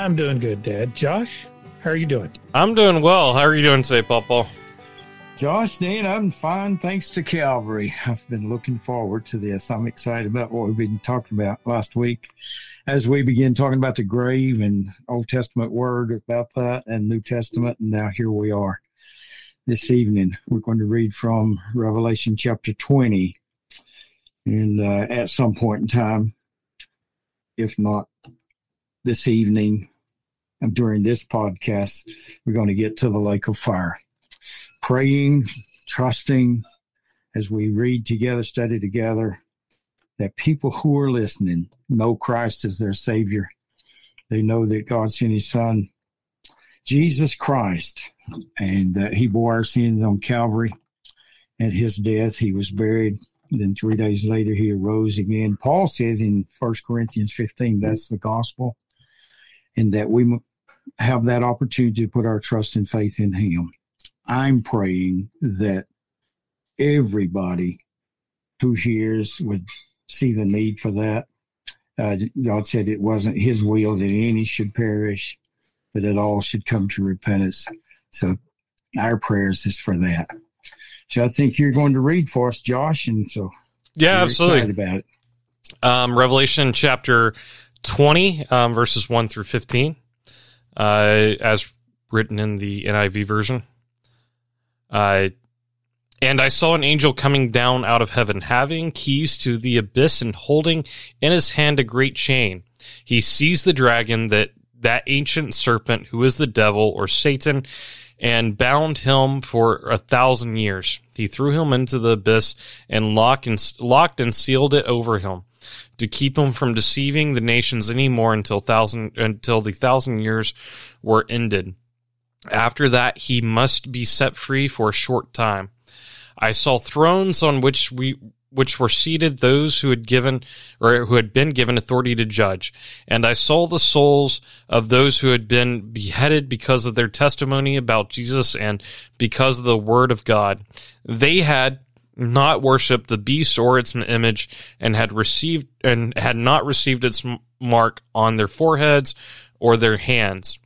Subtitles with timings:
[0.00, 0.96] I'm doing good, Dad.
[0.96, 1.46] Josh,
[1.82, 2.32] how are you doing?
[2.54, 3.34] I'm doing well.
[3.34, 4.48] How are you doing today, Papa?
[5.36, 7.94] Josh, Dean, I'm fine thanks to Calvary.
[8.06, 9.70] I've been looking forward to this.
[9.70, 12.30] I'm excited about what we've been talking about last week
[12.86, 17.20] as we begin talking about the grave and Old Testament word about that and New
[17.20, 17.78] Testament.
[17.78, 18.80] And now here we are
[19.66, 20.34] this evening.
[20.48, 23.36] We're going to read from Revelation chapter 20.
[24.46, 26.34] And uh, at some point in time,
[27.58, 28.08] if not
[29.04, 29.89] this evening, and
[30.72, 32.02] during this podcast,
[32.44, 33.98] we're going to get to the lake of fire
[34.82, 35.48] praying,
[35.86, 36.64] trusting
[37.34, 39.38] as we read together, study together,
[40.18, 43.48] that people who are listening know Christ as their Savior.
[44.28, 45.88] They know that God sent His Son,
[46.84, 48.10] Jesus Christ,
[48.58, 50.74] and uh, He bore our sins on Calvary.
[51.60, 53.18] At His death, He was buried.
[53.50, 55.58] Then three days later, He arose again.
[55.60, 58.76] Paul says in First Corinthians 15, that's the gospel,
[59.76, 60.38] and that we
[60.98, 63.72] have that opportunity to put our trust and faith in Him.
[64.26, 65.86] I'm praying that
[66.78, 67.80] everybody
[68.60, 69.66] who hears would
[70.08, 71.26] see the need for that.
[71.98, 75.38] Uh, God said it wasn't His will that any should perish,
[75.92, 77.68] but that all should come to repentance.
[78.10, 78.36] So
[78.98, 80.28] our prayers is for that.
[81.08, 83.50] So I think you're going to read for us, Josh, and so
[83.96, 85.06] yeah, absolutely about it.
[85.82, 87.34] Um, Revelation chapter
[87.82, 89.96] twenty, um, verses one through fifteen,
[90.76, 91.72] uh, as
[92.10, 93.62] written in the NIV version.
[94.88, 95.30] Uh,
[96.22, 100.20] and I saw an angel coming down out of heaven, having keys to the abyss
[100.20, 100.84] and holding
[101.20, 102.64] in his hand a great chain.
[103.04, 104.50] He seized the dragon, that,
[104.80, 107.64] that ancient serpent who is the devil or Satan,
[108.18, 111.00] and bound him for a thousand years.
[111.16, 112.54] He threw him into the abyss
[112.88, 115.44] and locked and, locked and sealed it over him
[115.98, 120.54] to keep him from deceiving the nations anymore until thousand, until the thousand years
[121.02, 121.74] were ended.
[122.50, 125.70] After that, he must be set free for a short time.
[126.38, 128.16] I saw thrones on which we
[128.52, 130.42] which were seated those who had given
[130.80, 132.74] or who had been given authority to judge.
[133.06, 137.76] And I saw the souls of those who had been beheaded because of their testimony
[137.76, 138.82] about Jesus and
[139.18, 140.62] because of the word of God.
[141.04, 141.78] They had
[142.20, 144.48] not worshipped the beast or its image
[144.78, 147.24] and had received and had not received its
[147.60, 149.14] mark on their foreheads
[149.58, 150.58] or their hands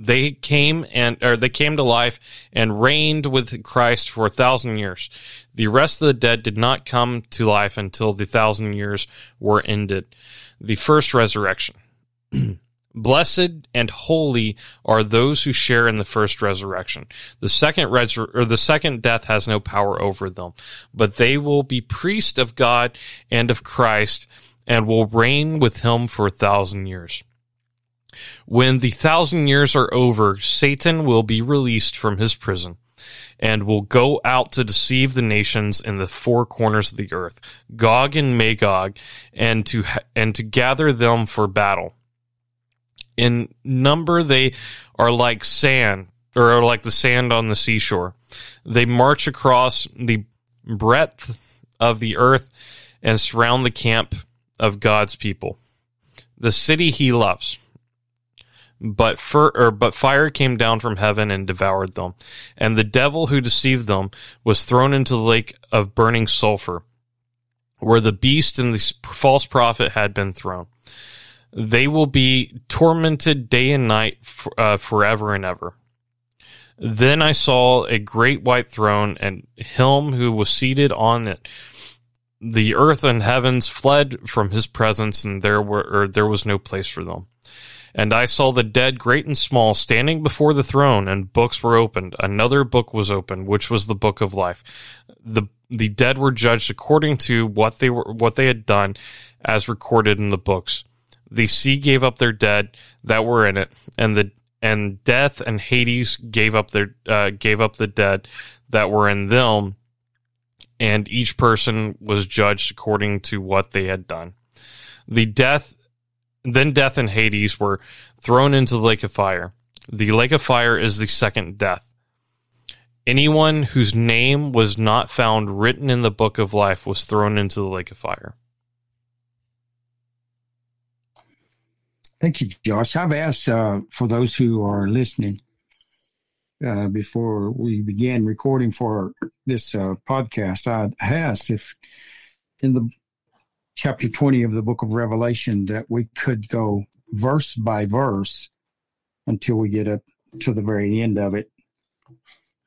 [0.00, 2.18] they came and or they came to life
[2.52, 5.10] and reigned with Christ for a thousand years.
[5.54, 9.06] The rest of the dead did not come to life until the thousand years
[9.38, 10.16] were ended.
[10.58, 11.76] The first resurrection.
[12.94, 17.06] Blessed and holy are those who share in the first resurrection.
[17.38, 20.52] The second resur- or the second death has no power over them,
[20.92, 22.98] but they will be priests of God
[23.30, 24.26] and of Christ
[24.66, 27.22] and will reign with him for a thousand years.
[28.44, 32.76] When the thousand years are over, Satan will be released from his prison
[33.38, 37.40] and will go out to deceive the nations in the four corners of the earth,
[37.76, 38.96] Gog and Magog,
[39.32, 39.84] and to
[40.14, 41.94] and to gather them for battle.
[43.20, 44.54] In number, they
[44.98, 48.14] are like sand, or are like the sand on the seashore.
[48.64, 50.24] They march across the
[50.64, 51.38] breadth
[51.78, 52.50] of the earth
[53.02, 54.14] and surround the camp
[54.58, 55.58] of God's people,
[56.38, 57.58] the city He loves
[58.80, 62.14] but or, but fire came down from heaven and devoured them.
[62.56, 64.10] And the devil who deceived them
[64.42, 66.82] was thrown into the lake of burning sulfur,
[67.78, 70.66] where the beast and the false prophet had been thrown.
[71.52, 75.74] They will be tormented day and night for, uh, forever and ever.
[76.78, 81.46] Then I saw a great white throne and him who was seated on it.
[82.40, 86.88] The earth and heavens fled from his presence, and there were there was no place
[86.88, 87.26] for them.
[87.94, 91.76] And I saw the dead, great and small, standing before the throne, and books were
[91.76, 92.16] opened.
[92.18, 94.64] Another book was opened, which was the book of life.
[95.22, 98.96] The the dead were judged according to what they were what they had done,
[99.44, 100.84] as recorded in the books.
[101.30, 104.30] The sea gave up their dead that were in it, and the
[104.62, 108.28] and death and Hades gave up their uh, gave up the dead
[108.68, 109.76] that were in them,
[110.78, 114.34] and each person was judged according to what they had done.
[115.08, 115.74] The death
[116.44, 117.80] then death and Hades were
[118.20, 119.52] thrown into the lake of fire.
[119.90, 121.94] The lake of fire is the second death.
[123.06, 127.60] Anyone whose name was not found written in the book of life was thrown into
[127.60, 128.34] the lake of fire.
[132.20, 132.96] Thank you, Josh.
[132.96, 135.40] I've asked uh, for those who are listening
[136.64, 139.12] uh, before we began recording for
[139.46, 140.66] this uh, podcast.
[140.66, 141.74] I asked if
[142.60, 142.90] in the
[143.74, 148.50] chapter 20 of the book of Revelation that we could go verse by verse
[149.26, 150.02] until we get up
[150.40, 151.50] to the very end of it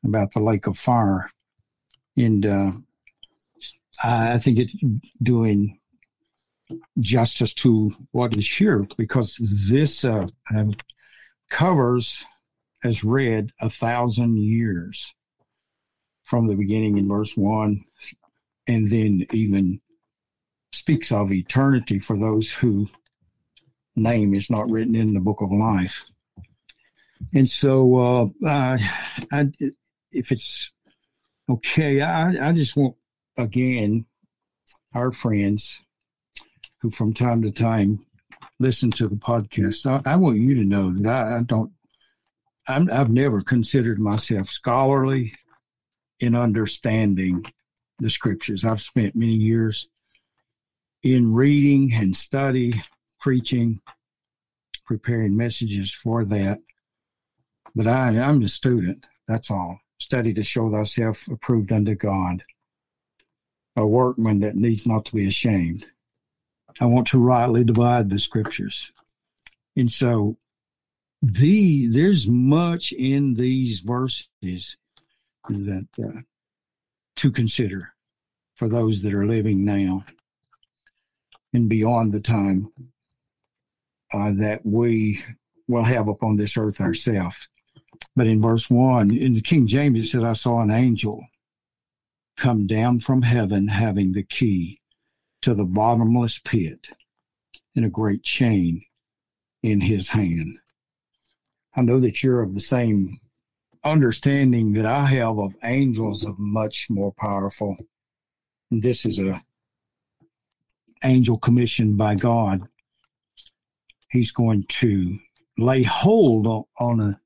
[0.04, 1.30] about the lake of fire.
[2.18, 2.72] And uh,
[4.04, 4.74] I think it's
[5.22, 5.80] doing
[7.00, 9.38] justice to what is here because
[9.70, 10.74] this uh, um,
[11.50, 12.26] covers,
[12.84, 15.14] as read, a thousand years
[16.24, 17.84] from the beginning in verse 1,
[18.68, 19.80] and then even
[20.72, 22.88] speaks of eternity for those who
[23.96, 26.06] name is not written in the book of life.
[27.34, 28.78] And so, uh,
[29.32, 29.52] I,
[30.12, 30.74] if it's
[31.50, 32.96] okay, I, I just want,
[33.38, 34.06] again,
[34.94, 35.82] our friends
[36.84, 38.06] who from time to time
[38.60, 41.72] listen to the podcast, I, I want you to know that I, I don't,
[42.68, 45.34] i have never considered myself scholarly
[46.20, 47.46] in understanding
[48.00, 48.66] the scriptures.
[48.66, 49.88] I've spent many years
[51.04, 52.84] in reading and study,
[53.20, 53.80] preaching,
[54.86, 56.60] preparing messages for that.
[57.76, 59.08] But I, I'm a student.
[59.26, 59.80] That's all.
[60.00, 62.44] Study to show thyself approved unto God,
[63.78, 65.88] a workman that needs not to be ashamed.
[66.80, 68.92] I want to rightly divide the scriptures.
[69.76, 70.38] And so
[71.22, 74.78] the there's much in these verses
[75.50, 76.22] that uh,
[77.16, 77.94] to consider
[78.56, 80.06] for those that are living now
[81.54, 82.72] and beyond the time
[84.14, 85.24] uh, that we
[85.68, 87.48] will have upon this earth ourselves.
[88.16, 91.26] But in verse 1, in the King James, it said, I saw an angel
[92.36, 94.80] come down from heaven having the key
[95.44, 96.88] to the bottomless pit
[97.76, 98.84] in a great chain
[99.62, 100.58] in his hand.
[101.76, 103.20] I know that you're of the same
[103.84, 107.76] understanding that I have of angels of much more powerful.
[108.72, 109.44] This is a
[111.04, 112.62] angel commissioned by God.
[114.10, 115.20] He's going to
[115.58, 117.20] lay hold on a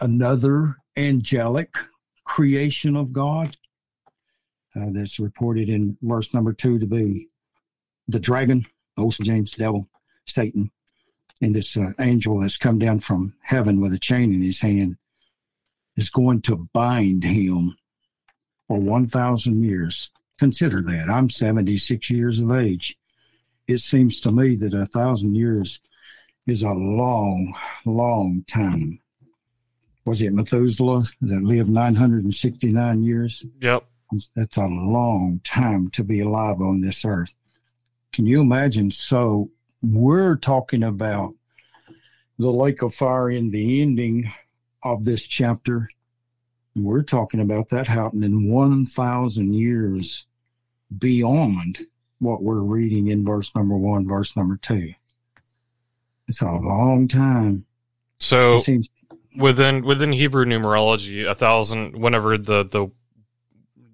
[0.00, 1.76] another angelic
[2.24, 3.56] creation of God
[4.74, 7.28] that's reported in verse number two to be
[8.08, 9.88] the dragon, Old James devil,
[10.26, 10.70] Satan,
[11.40, 14.96] and this uh, angel that's come down from heaven with a chain in his hand
[15.96, 17.76] is going to bind him
[18.68, 20.10] for 1,000 years.
[20.38, 21.10] Consider that.
[21.10, 22.96] I'm 76 years of age.
[23.66, 25.80] It seems to me that a thousand years
[26.46, 29.00] is a long, long time.
[30.06, 33.44] Was it Methuselah that lived 969 years?
[33.60, 33.84] Yep.
[34.34, 37.34] That's a long time to be alive on this earth.
[38.12, 38.90] Can you imagine?
[38.90, 39.50] So
[39.82, 41.34] we're talking about
[42.38, 44.32] the lake of fire in the ending
[44.82, 45.88] of this chapter.
[46.74, 50.26] And we're talking about that happening 1,000 years
[50.98, 51.80] beyond
[52.18, 54.92] what we're reading in verse number one, verse number two.
[56.28, 57.64] It's a long time.
[58.18, 58.60] So
[59.38, 62.90] within within Hebrew numerology, a thousand whenever the the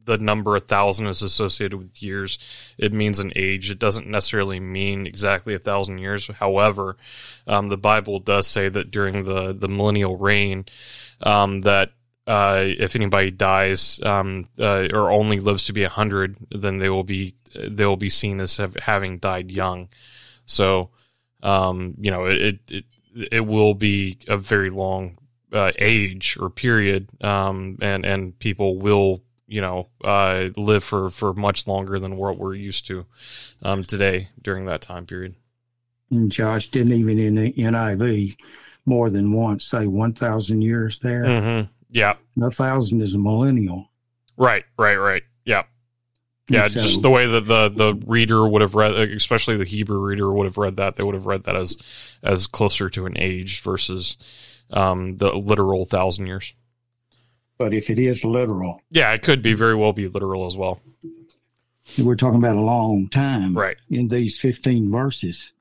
[0.06, 2.38] the number a thousand is associated with years,
[2.78, 3.70] it means an age.
[3.70, 6.28] It doesn't necessarily mean exactly a thousand years.
[6.28, 6.96] However,
[7.46, 10.64] um, the Bible does say that during the the millennial reign,
[11.20, 11.92] um, that
[12.26, 16.88] uh, if anybody dies um, uh, or only lives to be a hundred, then they
[16.88, 19.88] will be they will be seen as have, having died young.
[20.44, 20.90] So,
[21.42, 22.84] um, you know, it, it
[23.30, 25.18] it will be a very long
[25.52, 31.32] uh, age or period, um, and and people will you know, uh, live for, for
[31.32, 33.06] much longer than what we're used to
[33.62, 35.34] um, today during that time period.
[36.10, 38.36] And Josh didn't even in the NIV
[38.84, 41.24] more than once say 1,000 years there.
[41.24, 41.70] Mm-hmm.
[41.90, 42.14] Yeah.
[42.42, 43.90] A thousand is a millennial.
[44.36, 45.22] Right, right, right.
[45.44, 45.64] Yeah.
[46.48, 49.98] Yeah, so, just the way that the, the reader would have read, especially the Hebrew
[49.98, 51.76] reader would have read that, they would have read that as
[52.22, 54.16] as closer to an age versus
[54.70, 56.54] um, the literal thousand years.
[57.58, 60.80] But if it is literal, yeah, it could be very well be literal as well.
[61.98, 63.76] We're talking about a long time, right?
[63.88, 65.52] In these fifteen verses,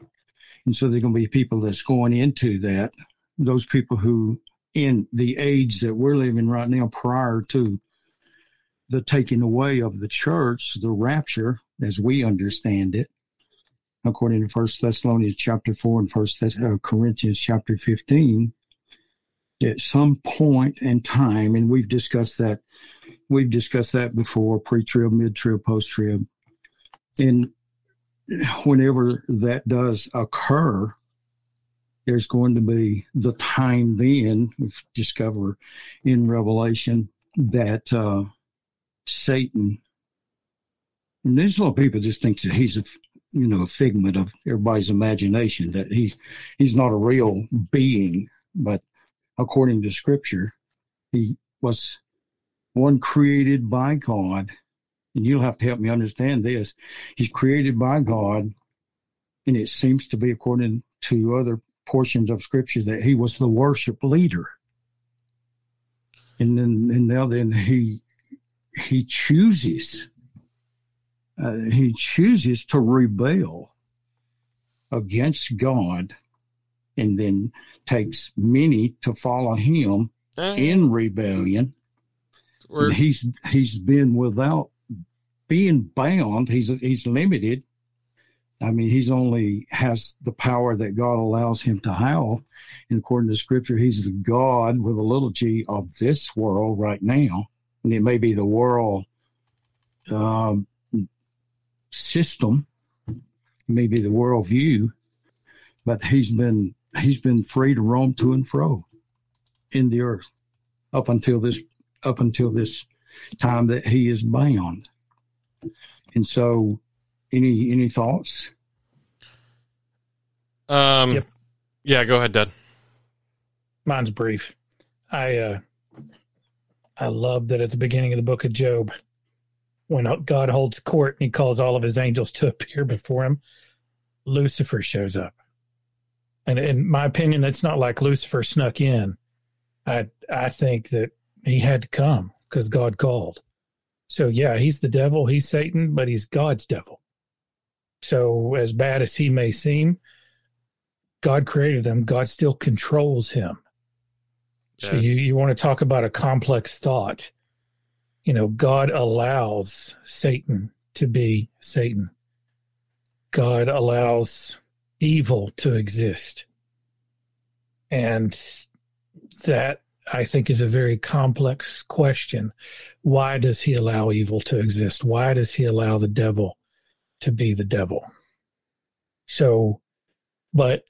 [0.65, 2.93] and so there are going to be people that's going into that.
[3.37, 4.41] Those people who,
[4.73, 7.79] in the age that we're living right now, prior to
[8.89, 13.09] the taking away of the church, the rapture, as we understand it,
[14.03, 18.53] according to First Thessalonians chapter four and First uh, Corinthians chapter fifteen,
[19.63, 22.59] at some point in time, and we've discussed that.
[23.29, 26.25] We've discussed that before: pre-trib, mid-trib, post-trib,
[27.19, 27.51] and
[28.63, 30.93] whenever that does occur,
[32.05, 35.57] there's going to be the time then we discover
[36.03, 38.23] in Revelation that uh,
[39.05, 39.79] Satan
[41.23, 42.83] And there's a lot of people just think that he's a
[43.31, 46.17] you know a figment of everybody's imagination that he's
[46.57, 48.81] he's not a real being, but
[49.37, 50.53] according to Scripture,
[51.11, 51.99] he was
[52.73, 54.51] one created by God.
[55.15, 56.75] And you'll have to help me understand this.
[57.15, 58.53] He's created by God,
[59.47, 63.47] and it seems to be according to other portions of Scripture that he was the
[63.47, 64.49] worship leader.
[66.37, 68.01] And then and now then he
[68.75, 70.09] he chooses
[71.41, 73.73] uh, he chooses to rebel
[74.91, 76.15] against God
[76.97, 77.51] and then
[77.85, 80.09] takes many to follow him
[80.57, 81.73] in rebellion.
[82.91, 84.69] he's he's been without
[85.47, 86.49] being bound.
[86.49, 87.63] He's he's limited.
[88.61, 92.37] I mean, he's only has the power that God allows him to have.
[92.89, 97.01] And according to Scripture, he's the God with a little G of this world right
[97.01, 97.47] now,
[97.83, 99.05] and it may be the world
[100.11, 100.67] um,
[101.91, 102.65] system,
[103.67, 104.91] maybe the worldview,
[105.85, 108.85] but he's been he's been free to roam to and fro
[109.71, 110.29] in the earth
[110.93, 111.59] up until this
[112.03, 112.85] up until this
[113.39, 114.89] time that he is bound.
[116.13, 116.79] And so
[117.31, 118.53] any any thoughts?
[120.69, 121.25] Um yep.
[121.83, 122.49] yeah, go ahead, Dad.
[123.85, 124.55] Mine's brief.
[125.11, 125.59] I uh
[126.97, 128.91] I love that at the beginning of the book of Job,
[129.87, 133.41] when God holds court and he calls all of his angels to appear before him,
[134.25, 135.33] Lucifer shows up.
[136.47, 139.17] And in my opinion, it's not like Lucifer snuck in.
[139.85, 141.11] I I think that
[141.43, 143.41] he had to come because God called.
[144.07, 147.01] So yeah, he's the devil, he's Satan, but he's God's devil.
[148.01, 149.99] So as bad as he may seem,
[151.21, 152.03] God created him.
[152.03, 153.57] God still controls him.
[154.77, 154.91] Yeah.
[154.91, 157.31] So you, you want to talk about a complex thought
[158.25, 162.09] you know, God allows Satan to be Satan.
[163.31, 164.57] God allows
[164.99, 166.45] evil to exist.
[167.91, 168.37] And
[169.45, 172.51] that I think is a very complex question.
[173.01, 175.03] Why does he allow evil to exist?
[175.03, 176.57] Why does he allow the devil
[177.21, 178.05] to be the devil?
[179.27, 179.81] So,
[180.53, 180.83] but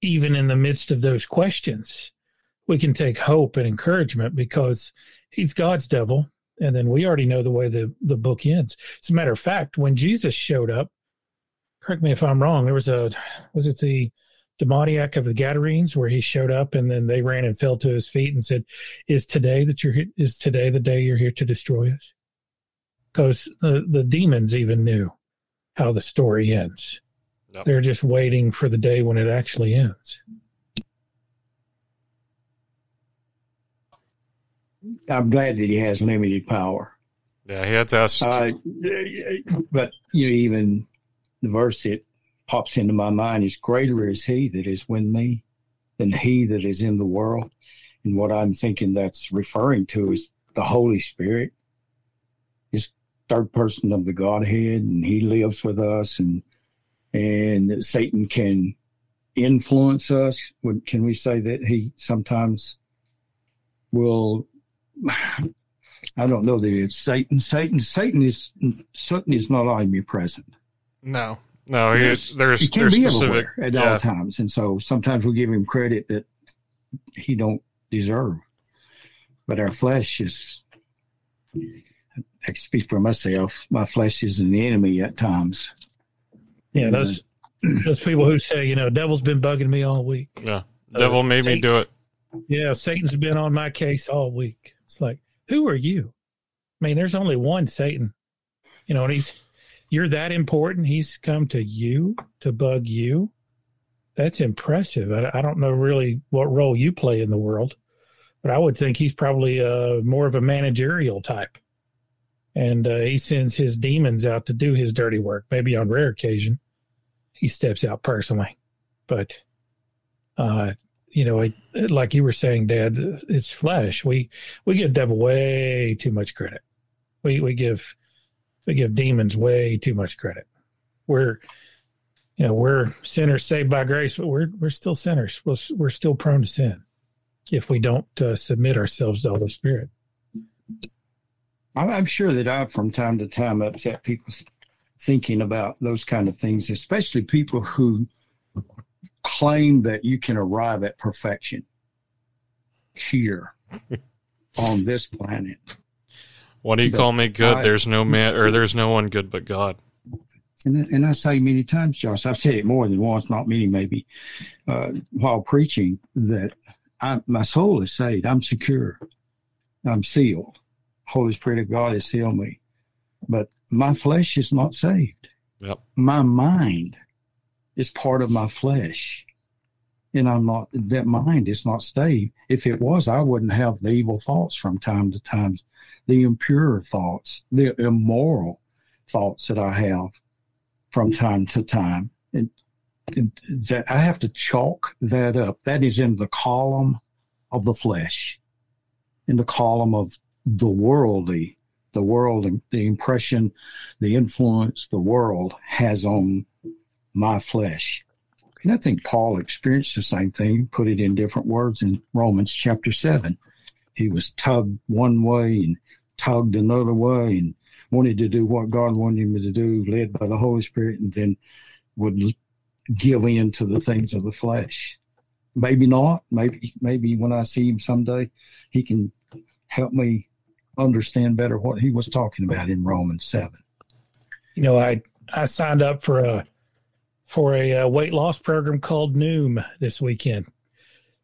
[0.00, 2.12] even in the midst of those questions,
[2.66, 4.92] we can take hope and encouragement because
[5.30, 6.30] he's God's devil
[6.60, 8.76] and then we already know the way the, the book ends.
[9.02, 10.90] As a matter of fact, when Jesus showed up,
[11.84, 13.10] correct me if I'm wrong, there was a,
[13.52, 14.10] was it the
[14.58, 17.88] demoniac of the Gadarenes where he showed up and then they ran and fell to
[17.88, 18.64] his feet and said,
[19.08, 22.14] is today that you're, is today the day you're here to destroy us?
[23.12, 25.12] Because the, the demons even knew
[25.74, 27.00] how the story ends.
[27.52, 27.64] Yep.
[27.66, 30.22] They're just waiting for the day when it actually ends.
[35.08, 36.92] I'm glad that he has limited power.
[37.46, 38.22] Yeah, he has us.
[38.22, 38.52] Uh,
[39.70, 40.86] but you know, even
[41.44, 42.04] the verse that
[42.46, 45.44] pops into my mind is greater is he that is with me
[45.98, 47.50] than he that is in the world.
[48.04, 51.52] And what I'm thinking that's referring to is the Holy Spirit,
[52.72, 52.92] is
[53.28, 56.42] third person of the Godhead, and he lives with us and
[57.12, 58.74] and Satan can
[59.36, 60.52] influence us.
[60.86, 62.78] Can we say that he sometimes
[63.92, 64.48] will
[66.16, 67.40] I don't know that it's Satan.
[67.40, 68.52] Satan, Satan is
[68.92, 70.54] Satan is not omnipresent.
[71.04, 73.92] No, no, he's there's he can there's be specific, everywhere at yeah.
[73.92, 76.26] all times, and so sometimes we give him credit that
[77.14, 78.36] he don't deserve.
[79.46, 80.64] But our flesh is.
[81.56, 83.66] I can speak for myself.
[83.70, 85.72] My flesh is an enemy at times.
[86.72, 87.22] Yeah, those
[87.84, 90.28] those people who say, you know, devil's been bugging me all week.
[90.42, 90.62] Yeah,
[90.96, 91.90] devil uh, made Satan, me do it.
[92.48, 94.74] Yeah, Satan's been on my case all week.
[94.84, 95.18] It's like,
[95.48, 96.12] who are you?
[96.80, 98.12] I mean, there's only one Satan,
[98.86, 99.34] you know, and he's,
[99.94, 100.88] you're that important.
[100.88, 103.30] He's come to you to bug you.
[104.16, 105.12] That's impressive.
[105.12, 107.76] I, I don't know really what role you play in the world,
[108.42, 111.58] but I would think he's probably uh, more of a managerial type.
[112.56, 115.44] And uh, he sends his demons out to do his dirty work.
[115.48, 116.58] Maybe on rare occasion,
[117.32, 118.58] he steps out personally.
[119.06, 119.42] But
[120.36, 120.72] uh,
[121.08, 121.54] you know, it,
[121.92, 122.96] like you were saying, Dad,
[123.28, 124.04] it's flesh.
[124.04, 124.30] We
[124.64, 126.62] we give devil way too much credit.
[127.22, 127.94] We we give
[128.66, 130.46] we give demons way too much credit.
[131.06, 131.40] We're
[132.36, 135.40] you know we're sinners saved by grace, but we're we're still sinners.
[135.44, 136.82] We're, we're still prone to sin
[137.52, 139.88] if we don't uh, submit ourselves to the Holy Spirit.
[141.76, 144.32] I'm sure that I, from time to time, upset people
[145.00, 148.06] thinking about those kind of things, especially people who
[149.24, 151.64] claim that you can arrive at perfection
[152.94, 153.54] here
[154.58, 155.58] on this planet.
[156.64, 157.58] What do you But call me good?
[157.58, 159.76] I- there's no man, or there's no one good but God.
[160.64, 163.66] And, and I say many times, Josh, I've said it more than once, not many
[163.66, 164.06] maybe,
[164.66, 166.54] uh, while preaching, that
[167.02, 168.24] I, my soul is saved.
[168.24, 168.98] I'm secure.
[169.84, 170.56] I'm sealed.
[171.06, 172.60] Holy Spirit of God has sealed me.
[173.28, 175.28] But my flesh is not saved.
[175.60, 175.80] Yep.
[175.96, 176.96] My mind
[177.76, 179.26] is part of my flesh.
[180.14, 182.32] And I'm not, that mind is not saved.
[182.48, 185.58] If it was, I wouldn't have the evil thoughts from time to time,
[186.06, 188.60] the impure thoughts, the immoral
[189.08, 190.20] thoughts that I have
[190.90, 192.10] from time to time.
[192.32, 192.48] And,
[193.16, 195.58] and that I have to chalk that up.
[195.64, 197.00] That is in the column
[197.50, 198.40] of the flesh,
[199.26, 201.58] in the column of the worldly,
[201.92, 203.52] the world, the impression,
[204.00, 206.46] the influence the world has on
[207.14, 208.03] my flesh.
[208.64, 212.52] And I think Paul experienced the same thing, put it in different words in Romans
[212.52, 213.36] chapter 7.
[213.94, 215.76] He was tugged one way and
[216.16, 217.54] tugged another way and
[217.90, 221.12] wanted to do what God wanted him to do, led by the Holy Spirit, and
[221.12, 221.36] then
[221.96, 222.20] would
[222.96, 224.98] give in to the things of the flesh.
[225.54, 226.24] Maybe not.
[226.30, 228.30] Maybe maybe when I see him someday,
[228.70, 229.12] he can
[229.68, 230.28] help me
[230.76, 233.60] understand better what he was talking about in Romans seven.
[234.56, 235.02] You know, I
[235.32, 236.44] I signed up for a
[237.24, 240.46] for a, uh weight loss program called Noom this weekend.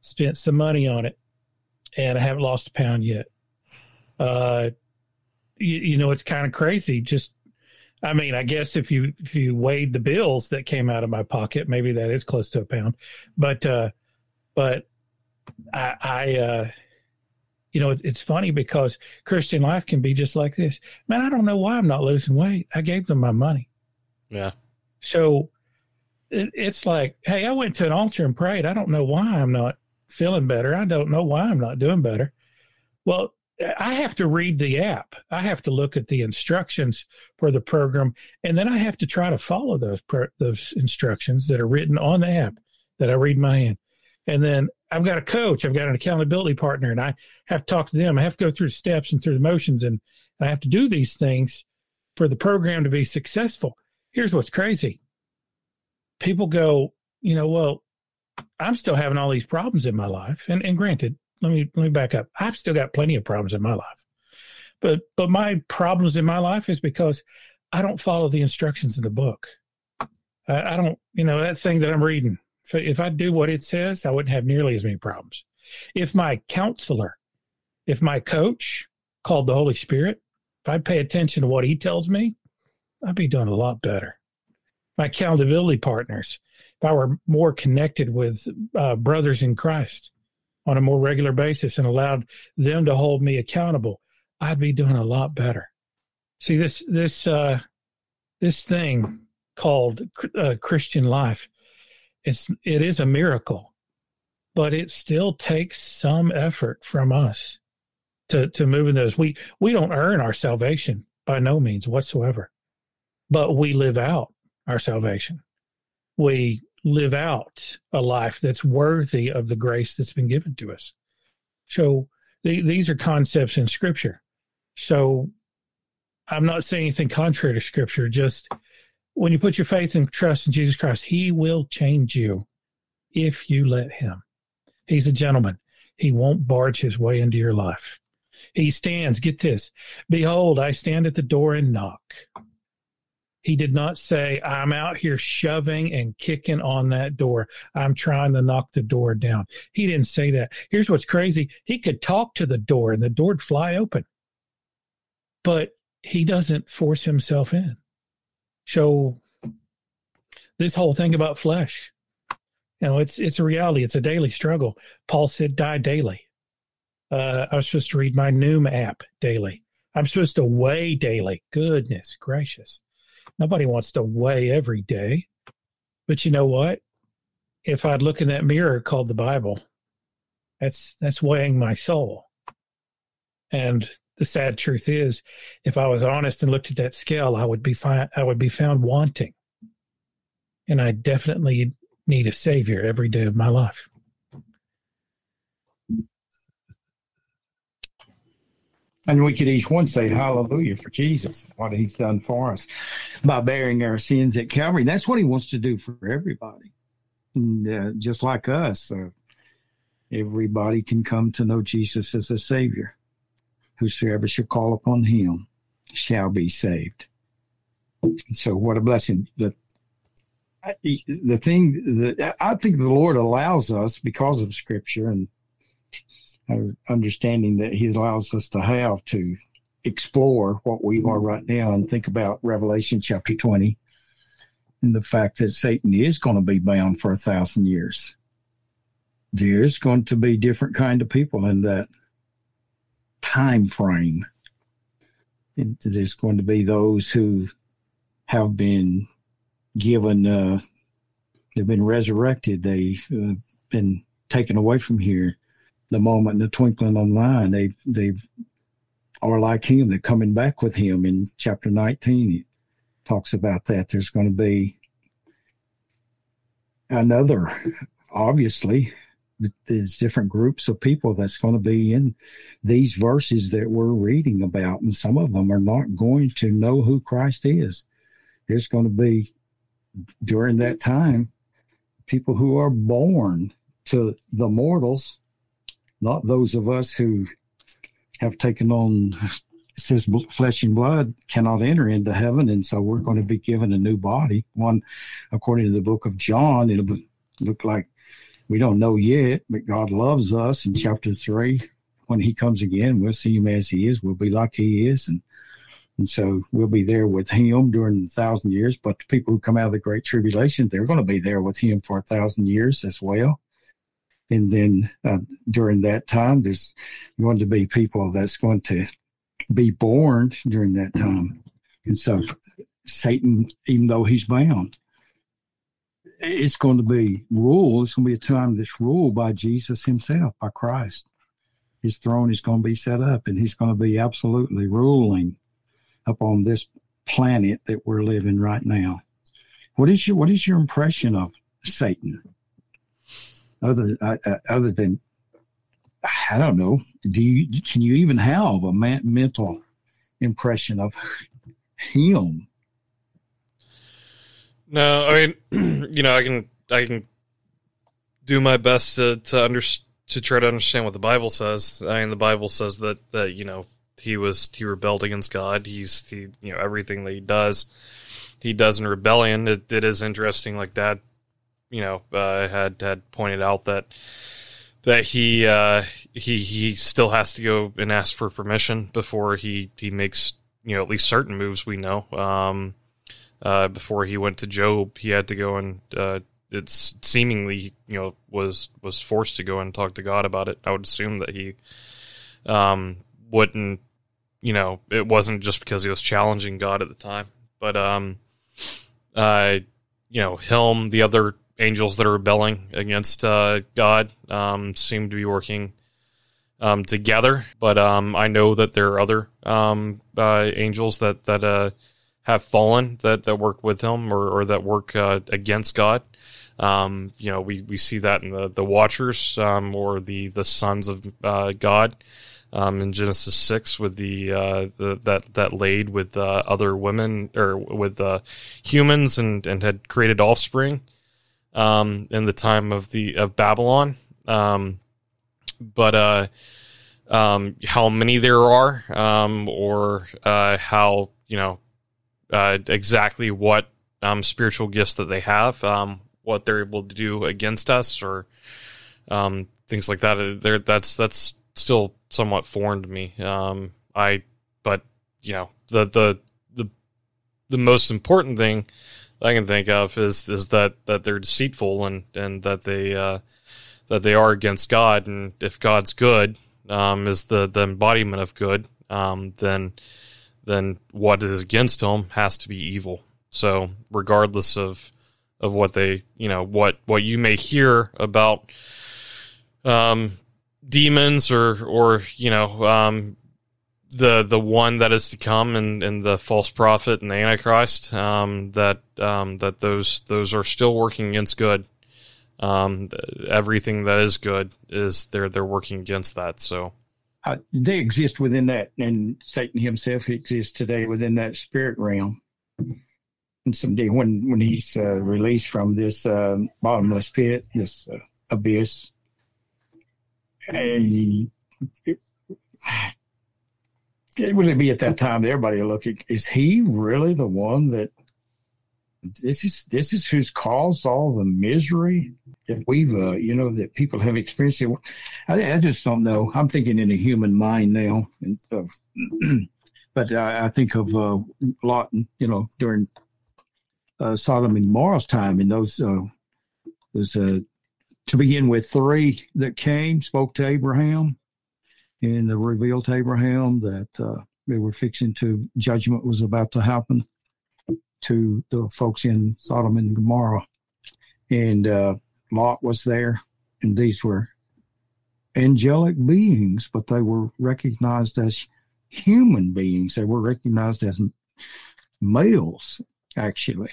[0.00, 1.18] Spent some money on it,
[1.96, 3.26] and I haven't lost a pound yet.
[4.18, 4.70] Uh,
[5.58, 7.00] you, you know, it's kind of crazy.
[7.00, 7.34] Just,
[8.02, 11.10] I mean, I guess if you if you weighed the bills that came out of
[11.10, 12.96] my pocket, maybe that is close to a pound.
[13.36, 13.90] But uh,
[14.54, 14.88] but
[15.72, 16.70] I, I uh,
[17.72, 20.80] you know, it, it's funny because Christian life can be just like this.
[21.08, 22.68] Man, I don't know why I'm not losing weight.
[22.74, 23.68] I gave them my money.
[24.28, 24.52] Yeah.
[25.00, 25.50] So
[26.30, 28.66] it, it's like, hey, I went to an altar and prayed.
[28.66, 29.76] I don't know why I'm not
[30.08, 30.74] feeling better.
[30.74, 32.32] I don't know why I'm not doing better.
[33.04, 33.34] Well,
[33.78, 35.14] I have to read the app.
[35.30, 37.06] I have to look at the instructions
[37.38, 40.02] for the program, and then I have to try to follow those
[40.38, 42.54] those instructions that are written on the app
[42.98, 43.78] that I read my hand.
[44.26, 47.14] And then I've got a coach, I've got an accountability partner, and I
[47.46, 48.18] have to talk to them.
[48.18, 50.00] I have to go through the steps and through the motions, and
[50.40, 51.64] I have to do these things
[52.16, 53.76] for the program to be successful.
[54.12, 54.99] Here's what's crazy
[56.20, 57.82] people go, you know, well,
[58.58, 60.46] I'm still having all these problems in my life.
[60.48, 62.28] And, and granted, let me let me back up.
[62.38, 64.04] I've still got plenty of problems in my life.
[64.80, 67.22] But but my problems in my life is because
[67.72, 69.46] I don't follow the instructions in the book.
[70.48, 72.38] I, I don't, you know, that thing that I'm reading.
[72.66, 75.44] If, if I do what it says, I wouldn't have nearly as many problems.
[75.94, 77.16] If my counselor,
[77.86, 78.88] if my coach
[79.24, 80.20] called the Holy Spirit,
[80.64, 82.36] if I pay attention to what he tells me,
[83.06, 84.19] I'd be doing a lot better.
[85.00, 86.40] My accountability partners,
[86.78, 90.12] if I were more connected with uh, brothers in Christ
[90.66, 92.26] on a more regular basis and allowed
[92.58, 94.02] them to hold me accountable,
[94.42, 95.70] I'd be doing a lot better.
[96.38, 97.60] See this this uh,
[98.42, 99.20] this thing
[99.56, 100.02] called
[100.36, 101.48] uh, Christian life.
[102.22, 103.72] It's it is a miracle,
[104.54, 107.58] but it still takes some effort from us
[108.28, 109.16] to to move in those.
[109.16, 112.50] We we don't earn our salvation by no means whatsoever,
[113.30, 114.34] but we live out
[114.70, 115.42] our salvation.
[116.16, 120.94] We live out a life that's worthy of the grace that's been given to us.
[121.66, 122.08] So
[122.42, 124.22] the, these are concepts in Scripture.
[124.76, 125.30] So
[126.28, 128.08] I'm not saying anything contrary to Scripture.
[128.08, 128.48] Just
[129.14, 132.46] when you put your faith and trust in Jesus Christ, He will change you
[133.12, 134.22] if you let Him.
[134.86, 135.58] He's a gentleman.
[135.96, 138.00] He won't barge His way into your life.
[138.54, 139.70] He stands, get this,
[140.08, 142.00] behold, I stand at the door and knock.
[143.42, 147.48] He did not say, I'm out here shoving and kicking on that door.
[147.74, 149.46] I'm trying to knock the door down.
[149.72, 150.52] He didn't say that.
[150.70, 154.04] Here's what's crazy he could talk to the door and the door would fly open,
[155.42, 155.70] but
[156.02, 157.76] he doesn't force himself in.
[158.66, 159.20] So,
[160.58, 161.92] this whole thing about flesh,
[162.80, 163.82] you know, it's it's a reality.
[163.82, 164.76] It's a daily struggle.
[165.08, 166.22] Paul said, "Die daily."
[167.10, 169.64] Uh, I was supposed to read my Noom app daily.
[169.94, 171.42] I'm supposed to weigh daily.
[171.50, 172.82] Goodness gracious.
[173.40, 175.26] Nobody wants to weigh every day.
[176.06, 176.80] But you know what?
[177.64, 179.58] If I'd look in that mirror called the Bible,
[180.60, 182.26] that's that's weighing my soul.
[183.50, 185.22] And the sad truth is,
[185.64, 188.38] if I was honest and looked at that scale, I would be fi- I would
[188.38, 189.32] be found wanting.
[190.68, 191.72] And I definitely
[192.06, 193.88] need a savior every day of my life.
[199.08, 202.66] And we could each one say hallelujah for Jesus, what he's done for us
[203.24, 204.84] by bearing our sins at Calvary.
[204.84, 206.72] That's what he wants to do for everybody.
[207.34, 209.10] And, uh, just like us, uh,
[210.12, 212.96] everybody can come to know Jesus as a Savior.
[213.80, 215.46] whosoever shall call upon him
[215.92, 217.06] shall be saved.
[218.32, 219.28] So what a blessing.
[219.36, 219.54] The
[221.24, 225.28] the thing that I think the Lord allows us because of Scripture and
[226.88, 229.36] understanding that He allows us to have to
[229.84, 233.78] explore what we are right now and think about Revelation chapter 20
[234.82, 238.16] and the fact that Satan is going to be bound for a thousand years.
[239.32, 241.88] There's going to be different kind of people in that
[243.20, 244.26] time frame.
[245.56, 247.48] And there's going to be those who
[248.26, 249.06] have been
[249.76, 250.60] given, uh,
[251.54, 253.34] they've been resurrected, they've uh,
[253.70, 255.36] been taken away from here.
[255.90, 258.12] The moment in the twinkling of an eye, they they
[259.22, 259.88] are like him.
[259.88, 262.32] They're coming back with him in chapter 19.
[262.32, 262.44] It
[263.08, 263.88] talks about that.
[263.88, 264.78] There's going to be
[266.88, 267.50] another,
[268.10, 268.92] obviously,
[269.66, 272.14] there's different groups of people that's going to be in
[272.62, 276.82] these verses that we're reading about, and some of them are not going to know
[276.82, 277.84] who Christ is.
[278.48, 279.32] There's going to be
[280.24, 281.32] during that time
[282.06, 283.52] people who are born
[283.86, 285.20] to the mortals,
[286.00, 287.26] not those of us who
[288.20, 289.14] have taken on
[289.76, 293.72] says flesh and blood cannot enter into heaven and so we're going to be given
[293.72, 294.82] a new body one
[295.32, 296.98] according to the book of john it'll
[297.40, 297.88] look like
[298.50, 301.62] we don't know yet, but God loves us in chapter three.
[302.08, 304.02] When he comes again, we'll see him as he is.
[304.02, 305.06] We'll be like he is.
[305.06, 305.22] And
[305.98, 308.76] and so we'll be there with him during the thousand years.
[308.76, 311.42] But the people who come out of the great tribulation, they're going to be there
[311.42, 313.38] with him for a thousand years as well.
[314.30, 315.18] And then uh,
[315.50, 316.74] during that time, there's
[317.20, 318.86] going to be people that's going to
[319.52, 321.42] be born during that time.
[321.84, 322.22] And so
[322.86, 324.78] Satan, even though he's bound,
[326.20, 327.86] it's going to be ruled.
[327.86, 331.08] It's going to be a time that's ruled by Jesus himself, by Christ.
[331.82, 335.36] His throne is going to be set up, and he's going to be absolutely ruling
[336.06, 336.68] upon this
[337.06, 339.00] planet that we're living right now.
[339.76, 341.32] What is your What is your impression of
[341.64, 342.22] Satan?
[343.62, 345.00] Other uh, uh other than
[346.30, 346.78] I don't know.
[347.02, 349.60] Do you can you even have a man, mental
[350.20, 350.94] impression of
[351.76, 352.48] him?
[354.68, 357.08] No, I mean, you know, I can I can
[358.24, 361.82] do my best to to under, to try to understand what the Bible says.
[361.86, 363.66] I mean, the Bible says that that you know
[364.00, 365.66] he was he rebelled against God.
[365.66, 367.66] He's he you know everything that he does,
[368.40, 369.48] he does in rebellion.
[369.48, 371.00] It, it is interesting, like Dad,
[371.70, 373.86] you know, uh, had had pointed out that
[374.82, 379.70] that he uh, he he still has to go and ask for permission before he
[379.76, 381.64] he makes you know at least certain moves.
[381.64, 382.06] We know.
[382.12, 382.74] Um,
[383.42, 387.98] uh, before he went to Job, he had to go and uh, it's seemingly you
[387.98, 390.58] know was was forced to go and talk to God about it.
[390.64, 391.54] I would assume that he
[392.46, 392.98] um,
[393.30, 393.80] wouldn't,
[394.40, 397.26] you know, it wasn't just because he was challenging God at the time,
[397.60, 398.18] but um,
[399.14, 399.58] uh,
[400.10, 405.16] you know, Helm, the other angels that are rebelling against uh, God, um, seem to
[405.16, 405.74] be working.
[406.62, 411.42] Um, together, but um, I know that there are other um, uh, angels that that
[411.42, 411.70] uh,
[412.22, 416.02] have fallen that, that work with him or, or that work uh, against God.
[416.58, 420.44] Um, you know, we, we see that in the, the Watchers um, or the, the
[420.44, 421.96] sons of uh, God
[422.52, 427.30] um, in Genesis 6 with the, uh, the that, that laid with uh, other women
[427.34, 428.20] or with uh,
[428.62, 430.82] humans and, and had created offspring
[431.52, 433.96] um, in the time of the of Babylon.
[434.26, 434.80] Um,
[435.60, 436.26] but uh,
[437.08, 441.58] um, how many there are or how, you know,
[442.32, 443.68] uh, exactly what
[444.02, 448.26] um, spiritual gifts that they have, um, what they're able to do against us, or
[449.10, 450.18] um, things like that.
[450.18, 453.14] Uh, there, that's that's still somewhat foreign to me.
[453.18, 454.22] Um, I,
[454.62, 454.82] but
[455.22, 456.18] you know, the the
[456.54, 456.70] the
[457.48, 458.66] the most important thing
[459.22, 463.18] I can think of is is that that they're deceitful and and that they uh,
[463.88, 468.34] that they are against God, and if God's good um, is the the embodiment of
[468.34, 469.72] good, um, then
[470.44, 473.02] then what is against him has to be evil.
[473.30, 474.90] So regardless of
[475.40, 478.52] of what they you know what what you may hear about
[479.64, 480.12] um,
[480.66, 483.16] demons or or you know um,
[483.90, 487.92] the the one that is to come and, and the false prophet and the antichrist
[487.92, 491.66] um, that um, that those those are still working against good.
[492.38, 492.88] Um,
[493.28, 496.40] everything that is good is they're they're working against that.
[496.40, 496.72] So
[497.24, 502.22] uh, they exist within that, and Satan himself exists today within that spirit realm.
[502.58, 507.98] And someday, when when he's uh, released from this uh, bottomless pit, this uh,
[508.30, 508.92] abyss,
[510.48, 511.30] and
[514.16, 517.90] he, would it be at that time everybody looking is he really the one that
[519.22, 522.12] this is this is who's caused all the misery
[522.48, 524.62] that we've uh, you know that people have experienced?
[525.28, 526.30] I, I, just don't know.
[526.34, 528.62] I'm thinking in a human mind now and uh,
[529.94, 531.18] but I, I, think of uh,
[531.62, 532.88] lot you know during
[533.98, 536.00] uh, sodom and gomorrah's time and those uh
[536.92, 537.38] was uh
[538.06, 541.16] to begin with three that came spoke to abraham
[542.02, 546.60] and they revealed to abraham that uh they were fixing to judgment was about to
[546.60, 547.04] happen
[548.02, 550.46] to the folks in Sodom and Gomorrah.
[551.30, 551.94] And uh,
[552.32, 553.20] Lot was there,
[553.62, 554.30] and these were
[555.36, 558.48] angelic beings, but they were recognized as
[558.88, 559.94] human beings.
[559.94, 561.00] They were recognized as
[562.00, 562.80] males,
[563.16, 563.70] actually.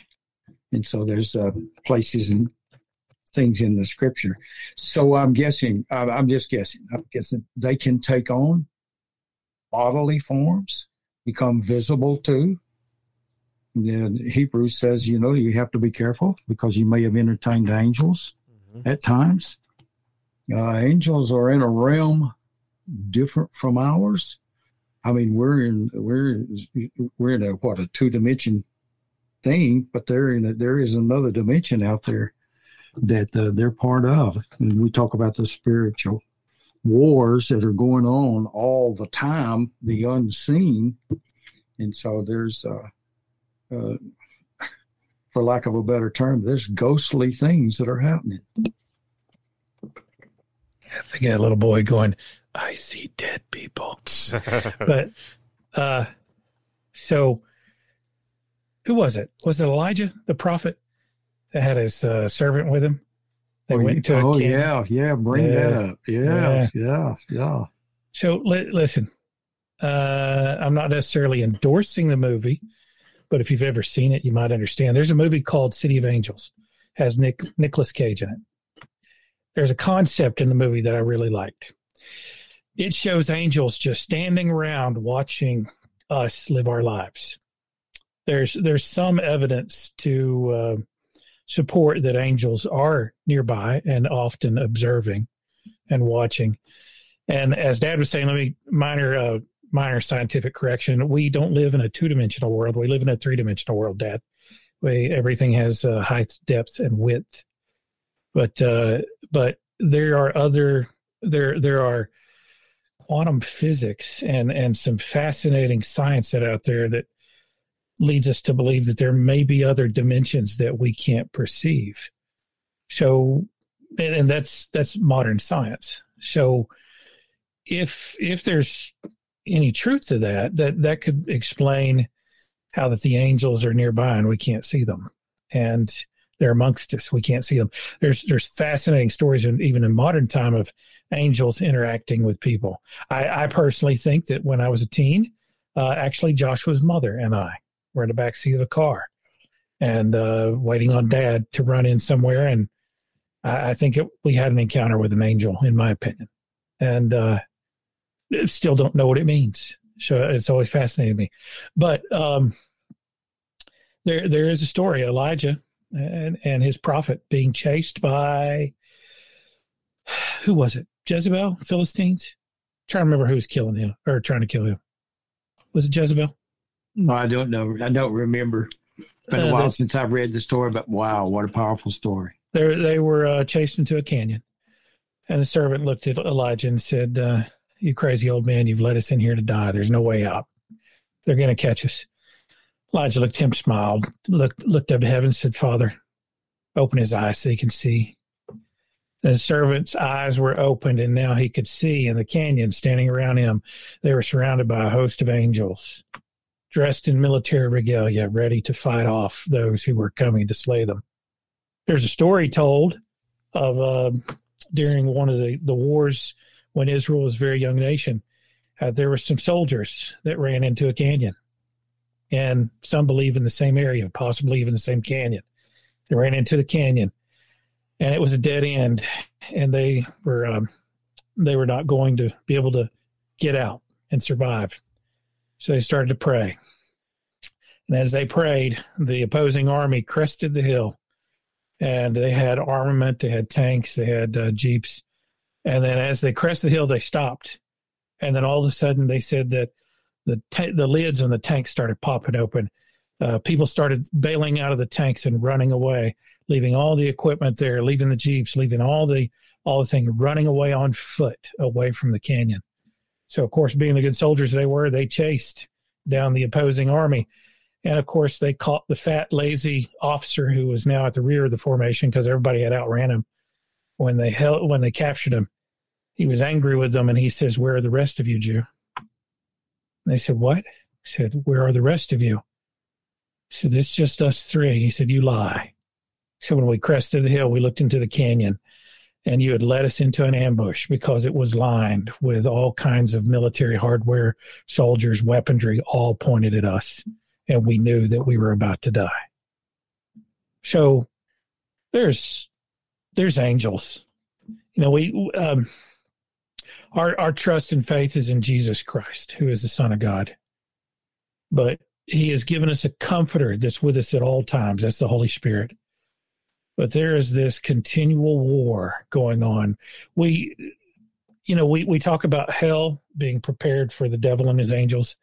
[0.71, 1.51] And so there's uh,
[1.85, 2.51] places and
[3.33, 4.37] things in the scripture.
[4.75, 8.67] So I'm guessing, I'm just guessing, I'm guessing they can take on
[9.71, 10.87] bodily forms,
[11.25, 12.59] become visible to,
[13.83, 17.69] the Hebrews says, you know, you have to be careful because you may have entertained
[17.69, 18.35] angels
[18.75, 18.87] mm-hmm.
[18.87, 19.59] at times.
[20.51, 22.33] Uh, angels are in a realm
[23.09, 24.39] different from ours.
[25.03, 26.45] I mean, we're in we're
[27.17, 28.63] we're in a what a two dimension
[29.43, 32.33] thing, but they're in a, there is another dimension out there
[32.95, 34.37] that uh, they're part of.
[34.59, 36.21] And we talk about the spiritual
[36.83, 40.97] wars that are going on all the time, the unseen,
[41.79, 42.87] and so there's uh,
[43.75, 43.97] uh,
[45.37, 48.39] for lack of a better term, there's ghostly things that are happening.
[49.85, 52.15] I think that little boy going,
[52.55, 53.99] I see dead people.
[54.79, 55.11] but
[55.75, 56.05] uh
[56.91, 57.43] so
[58.85, 59.29] who was it?
[59.43, 60.79] Was it Elijah, the prophet,
[61.57, 63.01] that had his uh, servant with him?
[63.67, 65.53] They oh, went into oh yeah, yeah, bring yeah.
[65.53, 65.99] that up.
[66.07, 67.63] Yeah, yeah, yeah, yeah.
[68.13, 69.11] So li- listen,
[69.81, 72.61] uh, I'm not necessarily endorsing the movie
[73.29, 74.95] but if you've ever seen it, you might understand.
[74.95, 76.51] There's a movie called City of Angels,
[76.93, 78.87] has Nick Nicolas Cage in it.
[79.55, 81.73] There's a concept in the movie that I really liked.
[82.75, 85.67] It shows angels just standing around watching
[86.09, 87.37] us live our lives.
[88.27, 90.75] There's there's some evidence to uh,
[91.47, 95.27] support that angels are nearby and often observing
[95.89, 96.57] and watching.
[97.27, 99.39] And as Dad was saying, let me minor uh,
[99.71, 101.09] minor scientific correction.
[101.09, 102.75] We don't live in a two dimensional world.
[102.75, 104.21] We live in a three dimensional world, Dad.
[104.81, 107.43] We, everything has uh, height, depth, and width.
[108.33, 108.99] But uh,
[109.31, 110.87] but there are other
[111.21, 112.09] there there are
[112.99, 117.05] quantum physics and and some fascinating science that out there that
[117.99, 122.09] leads us to believe that there may be other dimensions that we can't perceive.
[122.89, 123.47] So,
[123.97, 126.03] and, and that's that's modern science.
[126.19, 126.67] So,
[127.65, 128.93] if if there's
[129.45, 132.07] any truth to that, that that could explain
[132.71, 135.09] how that the angels are nearby and we can't see them,
[135.51, 135.93] and
[136.39, 137.11] they're amongst us.
[137.11, 137.71] We can't see them.
[137.99, 140.71] There's there's fascinating stories, in, even in modern time, of
[141.11, 142.81] angels interacting with people.
[143.09, 145.33] I, I personally think that when I was a teen,
[145.75, 147.57] uh, actually Joshua's mother and I
[147.97, 149.05] were in the back seat of a car
[149.79, 152.69] and uh, waiting on Dad to run in somewhere, and
[153.43, 156.29] I, I think it, we had an encounter with an angel, in my opinion,
[156.79, 157.39] and uh,
[158.45, 159.77] still don't know what it means.
[159.99, 161.31] So it's always fascinated me.
[161.75, 162.53] But um,
[164.05, 165.59] there there is a story Elijah
[165.91, 168.73] and and his prophet being chased by
[170.43, 170.87] who was it?
[171.07, 172.35] Jezebel, Philistines.
[172.87, 174.79] Trying to remember who was killing him or trying to kill him.
[175.73, 176.37] Was it Jezebel?
[176.97, 177.77] No, I don't know.
[177.79, 178.69] I don't remember.
[178.97, 181.91] It's been a uh, while since I've read the story, but wow, what a powerful
[181.91, 182.33] story.
[182.53, 184.41] They they were uh, chased into a canyon,
[185.29, 187.43] and the servant looked at Elijah and said, uh,
[187.79, 189.71] you crazy old man, you've led us in here to die.
[189.71, 190.47] There's no way out.
[191.25, 192.07] They're going to catch us.
[192.93, 195.93] Elijah looked at him, smiled, looked looked up to heaven, said, Father,
[196.75, 198.17] open his eyes so he can see.
[199.23, 203.37] The servant's eyes were opened, and now he could see in the canyon standing around
[203.37, 203.61] him.
[204.01, 206.03] They were surrounded by a host of angels,
[206.69, 211.03] dressed in military regalia, ready to fight off those who were coming to slay them.
[211.85, 212.99] There's a story told
[213.53, 214.11] of uh,
[214.73, 216.35] during one of the, the wars
[216.73, 218.21] when Israel was a very young nation,
[218.79, 221.35] uh, there were some soldiers that ran into a canyon.
[222.31, 225.41] And some believe in the same area, possibly even the same canyon.
[226.09, 227.11] They ran into the canyon,
[227.99, 229.01] and it was a dead end,
[229.55, 230.69] and they were um,
[231.35, 232.89] they were not going to be able to
[233.39, 234.81] get out and survive.
[235.59, 236.57] So they started to pray.
[237.89, 240.99] And as they prayed, the opposing army crested the hill,
[241.79, 245.03] and they had armament, they had tanks, they had uh, jeeps,
[245.63, 247.59] and then as they crested the hill, they stopped.
[248.19, 249.69] And then all of a sudden they said that
[250.25, 250.41] the
[250.73, 252.69] the lids on the tanks started popping open.
[253.19, 256.15] Uh, people started bailing out of the tanks and running away,
[256.49, 259.29] leaving all the equipment there, leaving the jeeps, leaving all the
[259.63, 262.61] all the thing, running away on foot away from the canyon.
[263.27, 265.67] So, of course, being the good soldiers they were, they chased
[266.07, 267.27] down the opposing army.
[267.83, 271.45] And of course, they caught the fat, lazy officer who was now at the rear
[271.45, 273.25] of the formation because everybody had outran him.
[273.97, 275.49] When they held, when they captured him,
[276.13, 278.63] he was angry with them and he says, Where are the rest of you, Jew?
[278.97, 279.05] And
[280.05, 280.57] they said, What?
[280.57, 280.63] He
[281.03, 282.41] said, Where are the rest of you?
[283.49, 284.79] He said, It's just us three.
[284.79, 285.73] He said, You lie.
[286.39, 288.59] So when we crested the hill, we looked into the canyon
[289.27, 293.13] and you had led us into an ambush because it was lined with all kinds
[293.13, 294.37] of military hardware,
[294.67, 297.03] soldiers, weaponry, all pointed at us.
[297.49, 299.09] And we knew that we were about to die.
[300.63, 301.07] So
[301.91, 302.49] there's
[303.15, 304.05] there's angels.
[304.47, 305.69] You know, we um,
[306.93, 310.37] our our trust and faith is in Jesus Christ, who is the Son of God.
[311.51, 314.83] But He has given us a comforter that's with us at all times.
[314.83, 315.71] That's the Holy Spirit.
[316.77, 319.77] But there is this continual war going on.
[320.15, 320.55] We,
[321.45, 325.15] you know, we we talk about hell being prepared for the devil and his angels.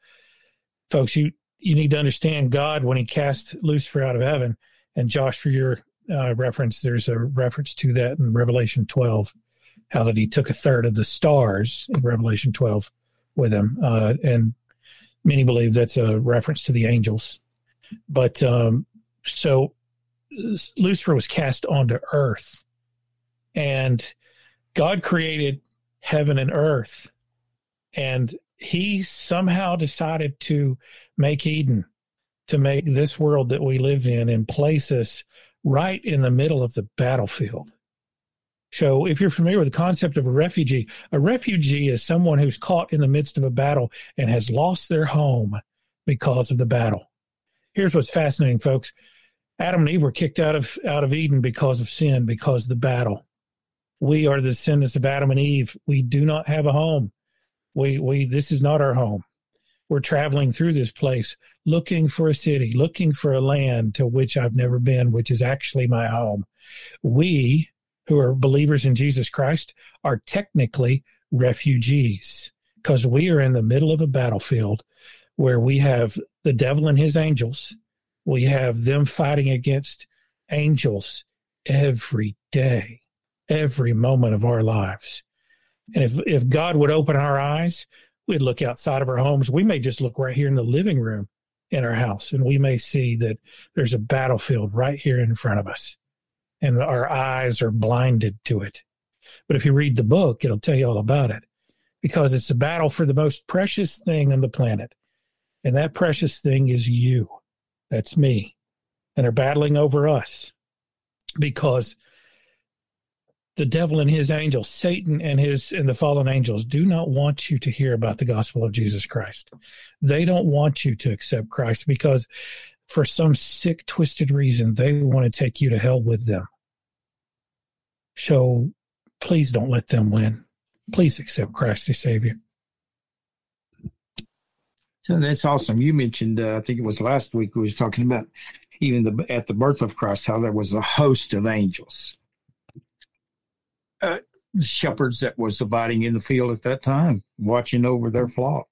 [0.91, 4.57] Folks, you you need to understand God when He cast Lucifer out of heaven.
[4.97, 9.33] And Josh, for your uh, reference, there's a reference to that in Revelation 12
[9.89, 12.91] how that he took a third of the stars in Revelation 12
[13.37, 13.79] with him.
[13.83, 14.55] Uh, and
[15.25, 17.41] many believe that's a reference to the angels.
[18.09, 18.87] But um,
[19.25, 19.75] so
[20.77, 22.65] Lucifer was cast onto earth,
[23.55, 24.15] and
[24.75, 25.61] God created
[26.01, 27.11] heaven and earth.
[27.95, 30.77] And he somehow decided to
[31.17, 31.85] make Eden,
[32.49, 35.25] to make this world that we live in, and place us
[35.63, 37.71] right in the middle of the battlefield.
[38.73, 42.59] So, if you're familiar with the concept of a refugee, a refugee is someone who's
[42.59, 45.61] caught in the midst of a battle and has lost their home
[46.07, 47.09] because of the battle.
[47.73, 48.93] Here's what's fascinating, folks.
[49.59, 52.69] Adam and Eve were kicked out of out of Eden because of sin, because of
[52.71, 53.27] the battle.
[54.01, 55.77] We are the descendants of Adam and Eve.
[55.87, 57.13] We do not have a home.
[57.75, 59.25] We we this is not our home.
[59.89, 61.37] We're traveling through this place
[61.67, 65.43] looking for a city, looking for a land to which I've never been, which is
[65.43, 66.45] actually my home.
[67.03, 67.71] We
[68.07, 73.93] who are believers in Jesus Christ are technically refugees because we are in the middle
[73.93, 74.83] of a battlefield
[75.37, 77.77] where we have the devil and his angels.
[78.25, 80.07] We have them fighting against
[80.51, 81.25] angels
[81.67, 83.01] every day,
[83.49, 85.23] every moment of our lives.
[85.95, 87.87] And if, if God would open our eyes,
[88.27, 89.51] we'd look outside of our homes.
[89.51, 91.29] We may just look right here in the living room
[91.71, 93.39] in our house, and we may see that
[93.75, 95.97] there's a battlefield right here in front of us
[96.65, 98.83] and our eyes are blinded to it.
[99.47, 101.45] But if you read the book, it'll tell you all about it
[102.01, 104.95] because it's a battle for the most precious thing on the planet.
[105.63, 107.29] And that precious thing is you.
[107.91, 108.57] That's me.
[109.17, 110.53] And they're battling over us
[111.39, 111.97] because
[113.57, 117.51] the devil and his angels, Satan and his and the fallen angels do not want
[117.51, 119.53] you to hear about the gospel of Jesus Christ.
[120.03, 122.27] They don't want you to accept Christ because
[122.89, 126.47] for some sick, twisted reason, they want to take you to hell with them.
[128.17, 128.73] So
[129.21, 130.45] please don't let them win.
[130.93, 132.35] Please accept Christ as Savior.
[135.05, 135.81] So that's awesome.
[135.81, 138.27] You mentioned, uh, I think it was last week, we was talking about
[138.81, 142.17] even the, at the birth of Christ, how there was a host of angels,
[144.01, 144.19] uh,
[144.61, 148.67] shepherds that was abiding in the field at that time, watching over their flock.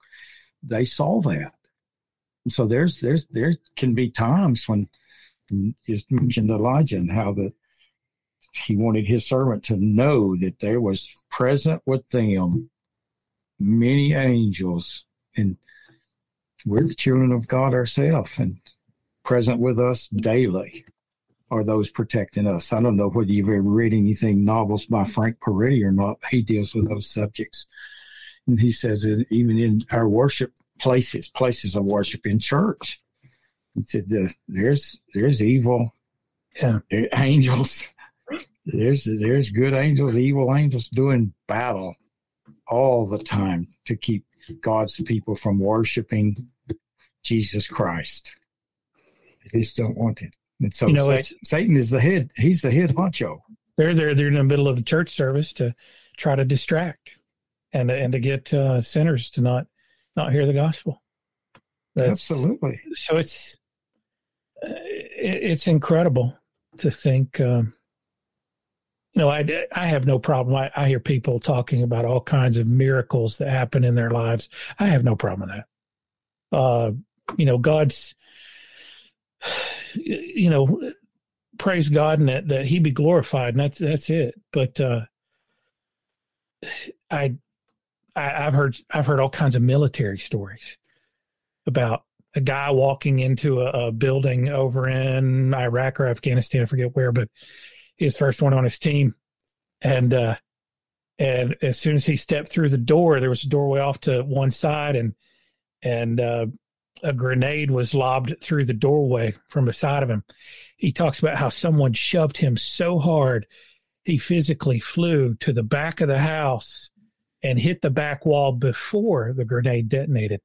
[0.63, 1.53] They saw that.
[2.45, 4.89] And so there's there's there can be times when
[5.51, 7.53] you just mentioned Elijah and how that
[8.53, 12.71] he wanted his servant to know that there was present with them
[13.61, 15.05] many angels
[15.37, 15.57] and
[16.65, 18.61] we're the children of God ourselves and
[19.25, 20.85] present with us daily
[21.51, 22.73] are those protecting us.
[22.73, 26.19] I don't know whether you've ever read anything novels by Frank Peretti or not.
[26.31, 27.69] He deals with those subjects.
[28.47, 33.03] And he says that even in our worship places, places of worship in church,
[33.75, 34.07] he said
[34.49, 35.95] there's there's evil
[36.61, 36.79] yeah.
[37.15, 37.89] angels
[38.65, 41.97] there's there's good angels, evil angels doing battle
[42.69, 44.25] all the time to keep
[44.61, 46.49] God's people from worshiping
[47.23, 48.37] Jesus Christ.
[49.53, 50.37] They just don't want it.
[50.61, 52.31] And so you know, Satan, Satan is the head.
[52.37, 53.41] He's the head honcho.
[53.77, 54.15] They're there.
[54.15, 55.75] They're in the middle of a church service to
[56.17, 57.21] try to distract
[57.73, 59.67] and and to get uh, sinners to not
[60.15, 61.03] not hear the gospel.
[61.95, 62.81] That's, Absolutely.
[62.95, 63.57] So it's
[64.63, 66.37] uh, it's incredible
[66.79, 67.75] to think um,
[69.15, 70.57] you know, I, I have no problem.
[70.57, 74.49] I, I hear people talking about all kinds of miracles that happen in their lives.
[74.79, 76.57] I have no problem with that.
[76.57, 76.93] uh,
[77.37, 78.15] you know, God's,
[79.95, 80.93] you know,
[81.59, 83.55] praise God and that, that he be glorified.
[83.55, 84.35] And that's, that's it.
[84.53, 85.03] But, uh,
[87.11, 87.35] I,
[88.15, 90.79] I, I've heard, I've heard all kinds of military stories
[91.67, 92.05] about
[92.35, 97.13] a guy walking into a, a, building over in Iraq or Afghanistan, I forget where,
[97.13, 97.29] but
[98.03, 99.15] his first one on his team.
[99.81, 100.37] And, uh,
[101.19, 104.23] and as soon as he stepped through the door, there was a doorway off to
[104.23, 105.15] one side and,
[105.83, 106.47] and, uh,
[107.03, 110.23] a grenade was lobbed through the doorway from beside of him.
[110.77, 113.47] He talks about how someone shoved him so hard
[114.05, 116.91] he physically flew to the back of the house
[117.43, 120.41] and hit the back wall before the grenade detonated.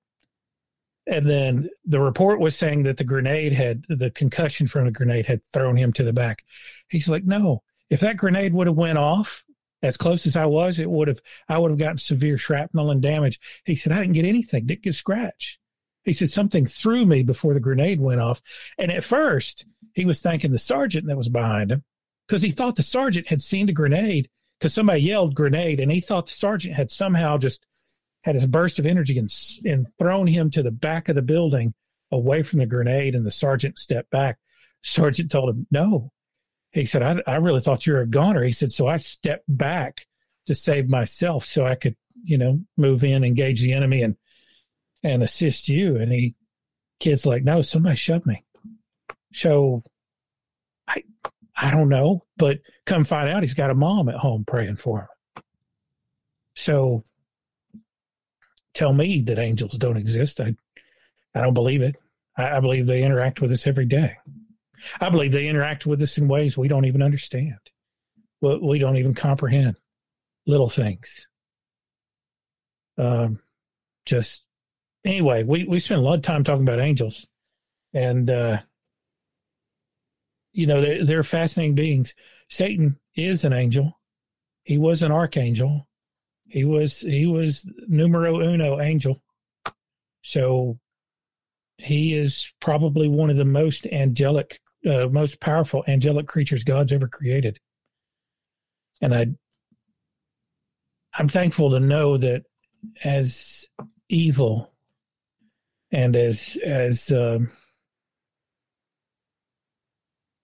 [1.10, 5.26] And then the report was saying that the grenade had the concussion from the grenade
[5.26, 6.44] had thrown him to the back.
[6.90, 9.46] He's like, no, if that grenade would have went off
[9.82, 13.02] as close as I was, it would have I would have gotten severe shrapnel and
[13.02, 13.40] damage.
[13.64, 15.60] He said, I didn't get anything, didn't get scratched.
[16.04, 18.42] He said something threw me before the grenade went off.
[18.78, 21.84] And at first, he was thanking the sergeant that was behind him
[22.28, 24.30] because he thought the sergeant had seen the grenade
[24.60, 27.66] because somebody yelled grenade and he thought the sergeant had somehow just
[28.24, 29.30] had his burst of energy and,
[29.66, 31.74] and thrown him to the back of the building
[32.12, 34.38] away from the grenade, and the sergeant stepped back.
[34.84, 36.12] Sergeant told him, No.
[36.72, 38.44] He said, I, I really thought you were a goner.
[38.44, 40.06] He said, So I stepped back
[40.48, 44.16] to save myself so I could, you know, move in, engage the enemy, and
[45.04, 45.98] and assist you.
[45.98, 46.36] And he,
[47.00, 48.44] kid's like, No, somebody shoved me.
[49.34, 49.84] So
[50.88, 51.04] I
[51.56, 55.02] I don't know, but come find out he's got a mom at home praying for
[55.02, 55.44] him.
[56.56, 57.04] So
[58.78, 60.40] tell me that angels don't exist.
[60.40, 60.56] I,
[61.34, 61.96] I don't believe it.
[62.38, 64.16] I, I believe they interact with us every day.
[65.02, 67.58] I believe they interact with us in ways we don't even understand.
[68.40, 69.78] We, we don't even comprehend
[70.46, 71.28] little things.
[73.00, 73.40] Um,
[74.06, 74.46] just
[75.04, 77.28] anyway, we, we spent a lot of time talking about angels
[77.94, 78.60] and, uh,
[80.54, 82.14] you know, they're, they're fascinating beings.
[82.48, 84.00] Satan is an angel.
[84.64, 85.87] He was an archangel.
[86.50, 89.22] He was he was numero uno angel.
[90.24, 90.80] So
[91.78, 97.08] he is probably one of the most angelic, uh, most powerful angelic creatures God's ever
[97.08, 97.60] created.
[99.02, 99.28] And I,
[101.14, 102.44] I'm thankful to know that
[103.04, 103.68] as
[104.10, 104.72] evil
[105.92, 107.40] and as as uh,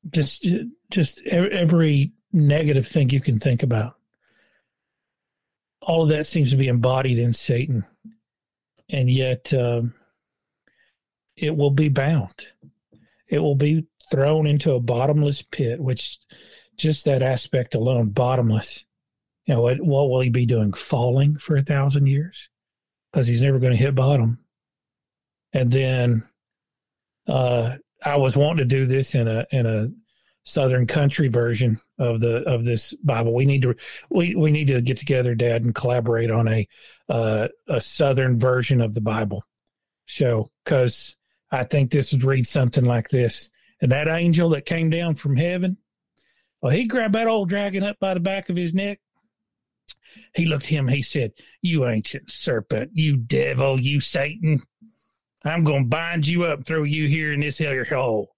[0.10, 0.48] just
[0.90, 3.96] just every negative thing you can think about
[5.86, 7.86] all of that seems to be embodied in Satan,
[8.90, 9.94] and yet um,
[11.36, 12.36] it will be bound.
[13.28, 16.20] It will be thrown into a bottomless pit, which
[16.78, 18.86] just that aspect alone, bottomless.
[19.46, 20.74] You know, what, what will he be doing?
[20.74, 22.50] Falling for a thousand years?
[23.12, 24.40] Because he's never going to hit bottom.
[25.52, 26.24] And then
[27.28, 29.90] uh, I was wanting to do this in a in a
[30.46, 33.34] Southern country version of the of this Bible.
[33.34, 33.76] We need to
[34.10, 36.68] we we need to get together, Dad, and collaborate on a
[37.10, 39.44] uh, a Southern version of the Bible.
[40.06, 41.18] So, because
[41.52, 43.50] I think this would read something like this:
[43.82, 45.78] and that angel that came down from heaven,
[46.62, 49.00] well, he grabbed that old dragon up by the back of his neck.
[50.36, 50.90] He looked at him.
[50.90, 51.32] He said,
[51.62, 54.62] "You ancient serpent, you devil, you Satan."
[55.46, 58.33] I'm going to bind you up and throw you here in this here hole.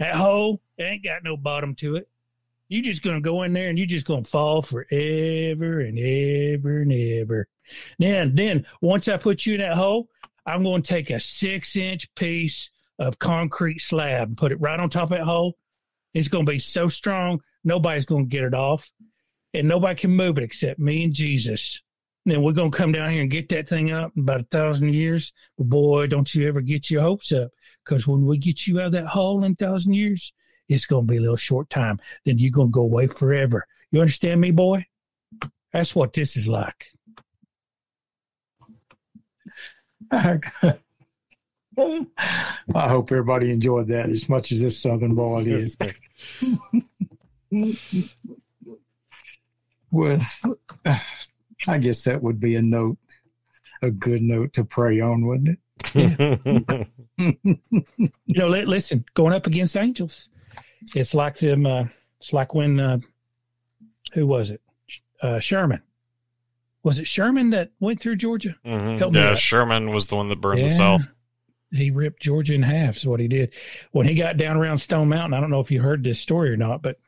[0.00, 2.08] That hole ain't got no bottom to it.
[2.68, 6.92] You just gonna go in there and you just gonna fall forever and ever and
[6.92, 7.48] ever.
[7.98, 10.08] Then, then once I put you in that hole,
[10.46, 14.88] I'm gonna take a six inch piece of concrete slab and put it right on
[14.88, 15.58] top of that hole.
[16.14, 18.90] It's gonna be so strong, nobody's gonna get it off,
[19.52, 21.82] and nobody can move it except me and Jesus.
[22.24, 24.44] And then we're gonna come down here and get that thing up in about a
[24.44, 25.32] thousand years.
[25.56, 27.50] But boy, don't you ever get your hopes up,
[27.84, 30.32] because when we get you out of that hole in a thousand years,
[30.70, 31.98] it's going to be a little short time.
[32.24, 33.66] Then you're going to go away forever.
[33.90, 34.86] You understand me, boy?
[35.72, 36.86] That's what this is like.
[40.12, 40.40] I
[42.74, 45.76] hope everybody enjoyed that as much as this Southern boy did.
[49.90, 50.20] well,
[51.68, 52.98] I guess that would be a note,
[53.82, 55.58] a good note to pray on, wouldn't it?
[57.18, 57.28] Yeah.
[57.96, 60.30] you know, listen, going up against angels,
[60.94, 61.66] it's like them.
[61.66, 61.84] Uh,
[62.18, 62.98] it's like when uh,
[64.12, 64.62] who was it?
[65.22, 65.82] Uh, Sherman.
[66.82, 68.56] Was it Sherman that went through Georgia?
[68.64, 69.14] Mm-hmm.
[69.14, 70.66] Yeah, Sherman was the one that burned yeah.
[70.66, 71.08] the South.
[71.72, 72.96] He ripped Georgia in half.
[72.96, 73.54] Is what he did
[73.92, 75.34] when he got down around Stone Mountain.
[75.34, 76.98] I don't know if you heard this story or not, but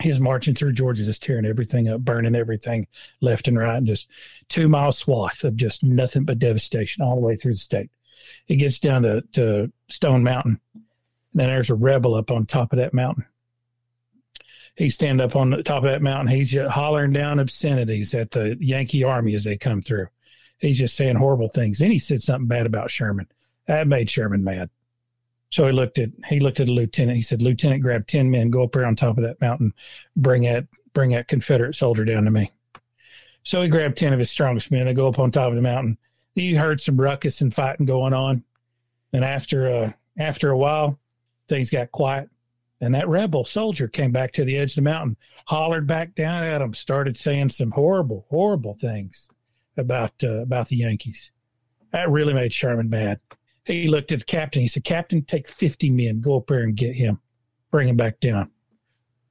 [0.00, 2.86] he was marching through Georgia, just tearing everything up, burning everything
[3.20, 4.08] left and right, and just
[4.48, 7.90] two mile swath of just nothing but devastation all the way through the state.
[8.48, 10.60] It gets down to, to Stone Mountain.
[10.74, 10.84] And
[11.32, 13.26] then there's a rebel up on top of that mountain.
[14.76, 16.34] He stand up on the top of that mountain.
[16.34, 20.08] He's hollering down obscenities at the Yankee army as they come through.
[20.58, 21.78] He's just saying horrible things.
[21.78, 23.28] Then he said something bad about Sherman.
[23.66, 24.70] That made Sherman mad.
[25.50, 27.16] So he looked at he looked at the lieutenant.
[27.16, 29.72] He said, "Lieutenant, grab ten men, go up there on top of that mountain,
[30.16, 32.50] bring that bring that Confederate soldier down to me."
[33.42, 34.86] So he grabbed ten of his strongest men.
[34.86, 35.98] They go up on top of the mountain.
[36.34, 38.44] He heard some ruckus and fighting going on,
[39.12, 40.98] and after a after a while,
[41.48, 42.28] things got quiet.
[42.80, 45.16] And that rebel soldier came back to the edge of the mountain,
[45.46, 49.30] hollered back down at him, started saying some horrible, horrible things
[49.76, 51.32] about uh, about the Yankees.
[51.92, 53.20] That really made Sherman mad.
[53.66, 54.62] He looked at the captain.
[54.62, 57.20] He said, "Captain, take fifty men, go up there and get him,
[57.70, 58.50] bring him back down."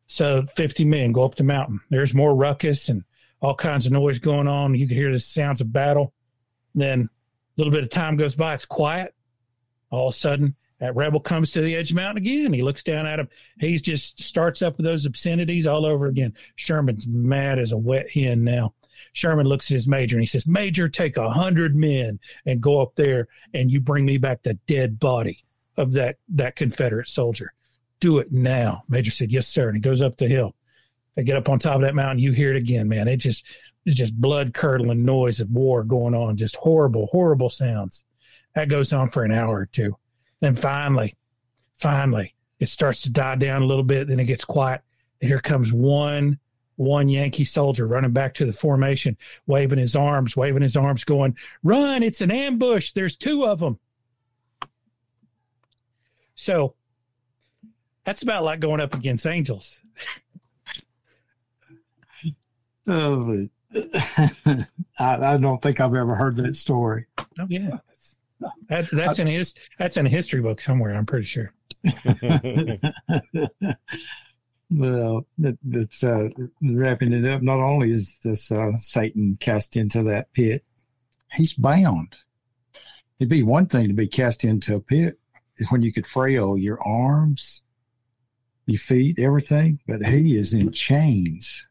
[0.07, 1.79] So fifty men go up the mountain.
[1.89, 3.03] There's more ruckus and
[3.41, 4.75] all kinds of noise going on.
[4.75, 6.13] You can hear the sounds of battle.
[6.73, 7.07] Then a
[7.57, 8.53] little bit of time goes by.
[8.53, 9.15] It's quiet.
[9.89, 12.51] All of a sudden, that rebel comes to the edge of the mountain again.
[12.51, 13.30] He looks down at him.
[13.59, 16.34] He just starts up with those obscenities all over again.
[16.55, 18.73] Sherman's mad as a wet hen now.
[19.13, 22.82] Sherman looks at his major and he says, Major, take a hundred men and go
[22.82, 25.39] up there and you bring me back the dead body
[25.78, 27.53] of that, that Confederate soldier.
[27.99, 28.84] Do it now.
[28.89, 29.67] Major said, Yes, sir.
[29.67, 30.55] And he goes up the hill.
[31.15, 32.19] They get up on top of that mountain.
[32.19, 33.07] You hear it again, man.
[33.07, 33.45] It just,
[33.86, 36.36] it's just blood curdling noise of war going on.
[36.36, 38.03] Just horrible, horrible sounds.
[38.55, 39.97] That goes on for an hour or two.
[40.46, 41.16] Then finally,
[41.74, 44.08] finally, it starts to die down a little bit.
[44.08, 44.82] Then it gets quiet.
[45.20, 46.38] And here comes one
[46.76, 49.18] one Yankee soldier running back to the formation,
[49.48, 52.91] waving his arms, waving his arms, going, Run, it's an ambush.
[52.91, 53.80] There's two of them.
[56.36, 56.76] So
[58.04, 59.80] that's about like going up against angels.
[62.86, 64.68] oh, I,
[65.00, 67.08] I, don't think I've ever heard that story.
[67.18, 67.80] Oh, yeah.
[68.70, 70.96] That, that's in his that's in a history book somewhere.
[70.96, 71.54] I'm pretty sure.
[74.72, 76.30] well, that, that's uh,
[76.62, 77.41] wrapping it up.
[77.41, 80.64] Not only is this uh, Satan cast into that pit,
[81.34, 82.16] he's bound.
[83.20, 85.20] It'd be one thing to be cast into a pit
[85.70, 87.64] when you could frail your arms,
[88.66, 91.68] your feet, everything, but he is in chains.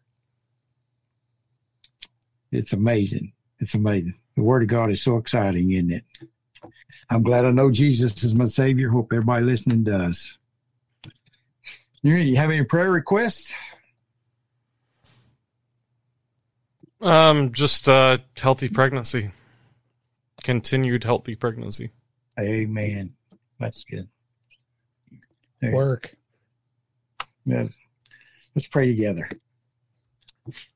[2.51, 3.33] It's amazing.
[3.59, 4.15] It's amazing.
[4.37, 6.05] The Word of God is so exciting, isn't it?
[7.11, 8.89] I'm glad I know Jesus is my Savior.
[8.89, 10.39] Hope everybody listening does.
[12.03, 13.55] You have any prayer requests?
[17.01, 19.31] Um, just uh, healthy pregnancy,
[20.43, 21.91] continued healthy pregnancy.
[22.39, 23.15] Amen.
[23.59, 24.09] That's good.
[25.63, 26.15] Work.
[27.45, 27.75] Yes.
[28.55, 29.31] Let's pray together.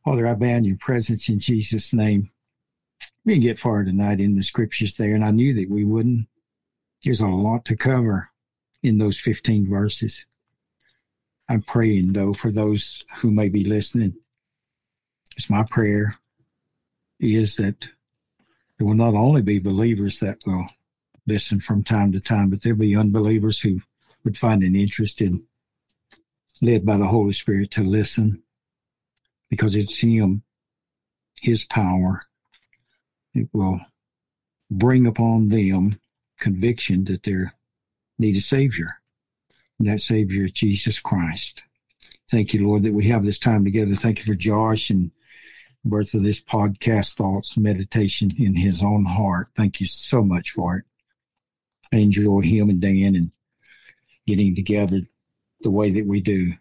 [0.05, 2.31] Father, I bow in your presence in Jesus' name
[3.29, 6.29] we didn't get far tonight in the scriptures there, and I knew that we wouldn't.
[7.05, 8.31] There's a lot to cover
[8.83, 10.25] in those 15 verses.
[11.47, 14.15] I'm praying, though, for those who may be listening.
[15.37, 16.15] It's my prayer
[17.21, 17.91] is that
[18.79, 20.67] there will not only be believers that will
[21.27, 23.83] listen from time to time, but there'll be unbelievers who
[24.25, 25.43] would find an interest in,
[26.63, 28.43] led by the Holy Spirit, to listen
[29.51, 30.45] because it's Him,
[31.43, 32.23] His power,
[33.39, 33.81] it will
[34.71, 35.99] bring upon them
[36.39, 37.37] conviction that they
[38.19, 39.01] need a Savior.
[39.79, 41.65] And that Savior is Jesus Christ.
[42.31, 43.95] Thank you, Lord, that we have this time together.
[43.95, 45.11] Thank you for Josh and
[45.85, 49.49] birth of this podcast thoughts, meditation in his own heart.
[49.57, 50.85] Thank you so much for it.
[51.93, 53.31] I enjoy him and Dan and
[54.27, 55.03] getting together
[55.61, 56.53] the way that we do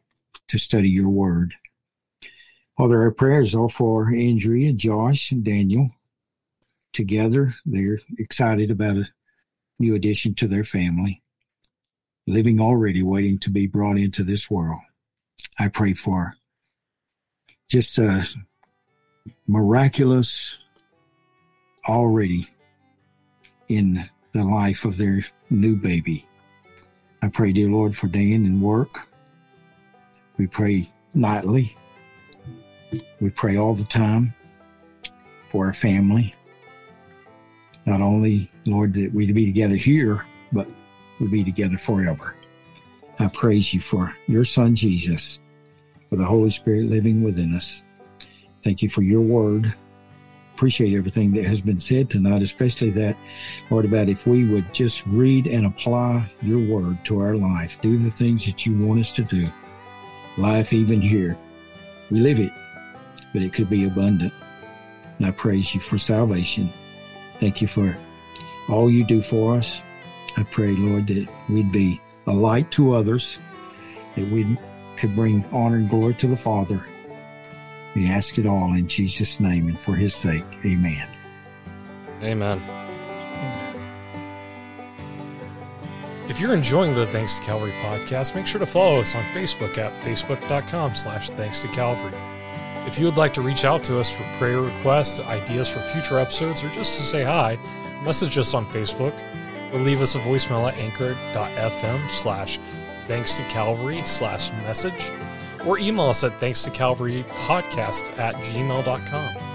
[0.48, 1.54] to study your word.
[2.78, 5.90] Father, our prayers are for Andrea, Josh, and Daniel
[6.98, 7.54] together.
[7.64, 9.08] They're excited about a
[9.80, 11.22] new addition to their family,
[12.26, 14.82] living already, waiting to be brought into this world.
[15.60, 16.34] I pray for
[17.70, 18.28] just a
[19.48, 20.58] miraculous
[21.88, 22.50] already
[23.70, 26.28] in the life of their new baby.
[27.22, 29.08] I pray, dear Lord, for Dan and work.
[30.38, 31.78] We pray nightly.
[33.22, 34.34] We pray all the time
[35.50, 36.34] for our family
[37.88, 40.68] not only, Lord, that we be together here, but
[41.22, 42.36] we be together forever.
[43.18, 45.40] I praise you for your Son, Jesus,
[46.10, 47.82] for the Holy Spirit living within us.
[48.62, 49.74] Thank you for your word.
[50.54, 53.18] Appreciate everything that has been said tonight, especially that,
[53.70, 57.98] Lord, about if we would just read and apply your word to our life, do
[57.98, 59.48] the things that you want us to do.
[60.38, 61.38] Life, even here,
[62.12, 62.52] we live it,
[63.32, 64.34] but it could be abundant.
[65.18, 66.74] And I praise you for salvation.
[67.40, 67.98] Thank you for
[68.70, 69.82] all you do for us.
[70.36, 73.40] I pray, Lord, that we'd be a light to others,
[74.16, 74.58] that we
[74.98, 76.86] could bring honor and glory to the Father.
[77.96, 80.46] We ask it all in Jesus' name and for his sake.
[80.66, 81.08] Amen.
[82.22, 82.62] Amen.
[86.30, 89.78] If you're enjoying the Thanks to Calvary podcast, make sure to follow us on Facebook
[89.78, 92.14] at facebook.com slash thanks to Calvary.
[92.88, 96.20] If you would like to reach out to us for prayer requests, ideas for future
[96.20, 97.60] episodes, or just to say hi,
[98.02, 99.14] message us on Facebook
[99.74, 102.58] or leave us a voicemail at anchor.fm slash
[103.06, 105.12] thanks to Calvary slash message
[105.66, 109.47] or email us at thanks to Calvary podcast at gmail.com.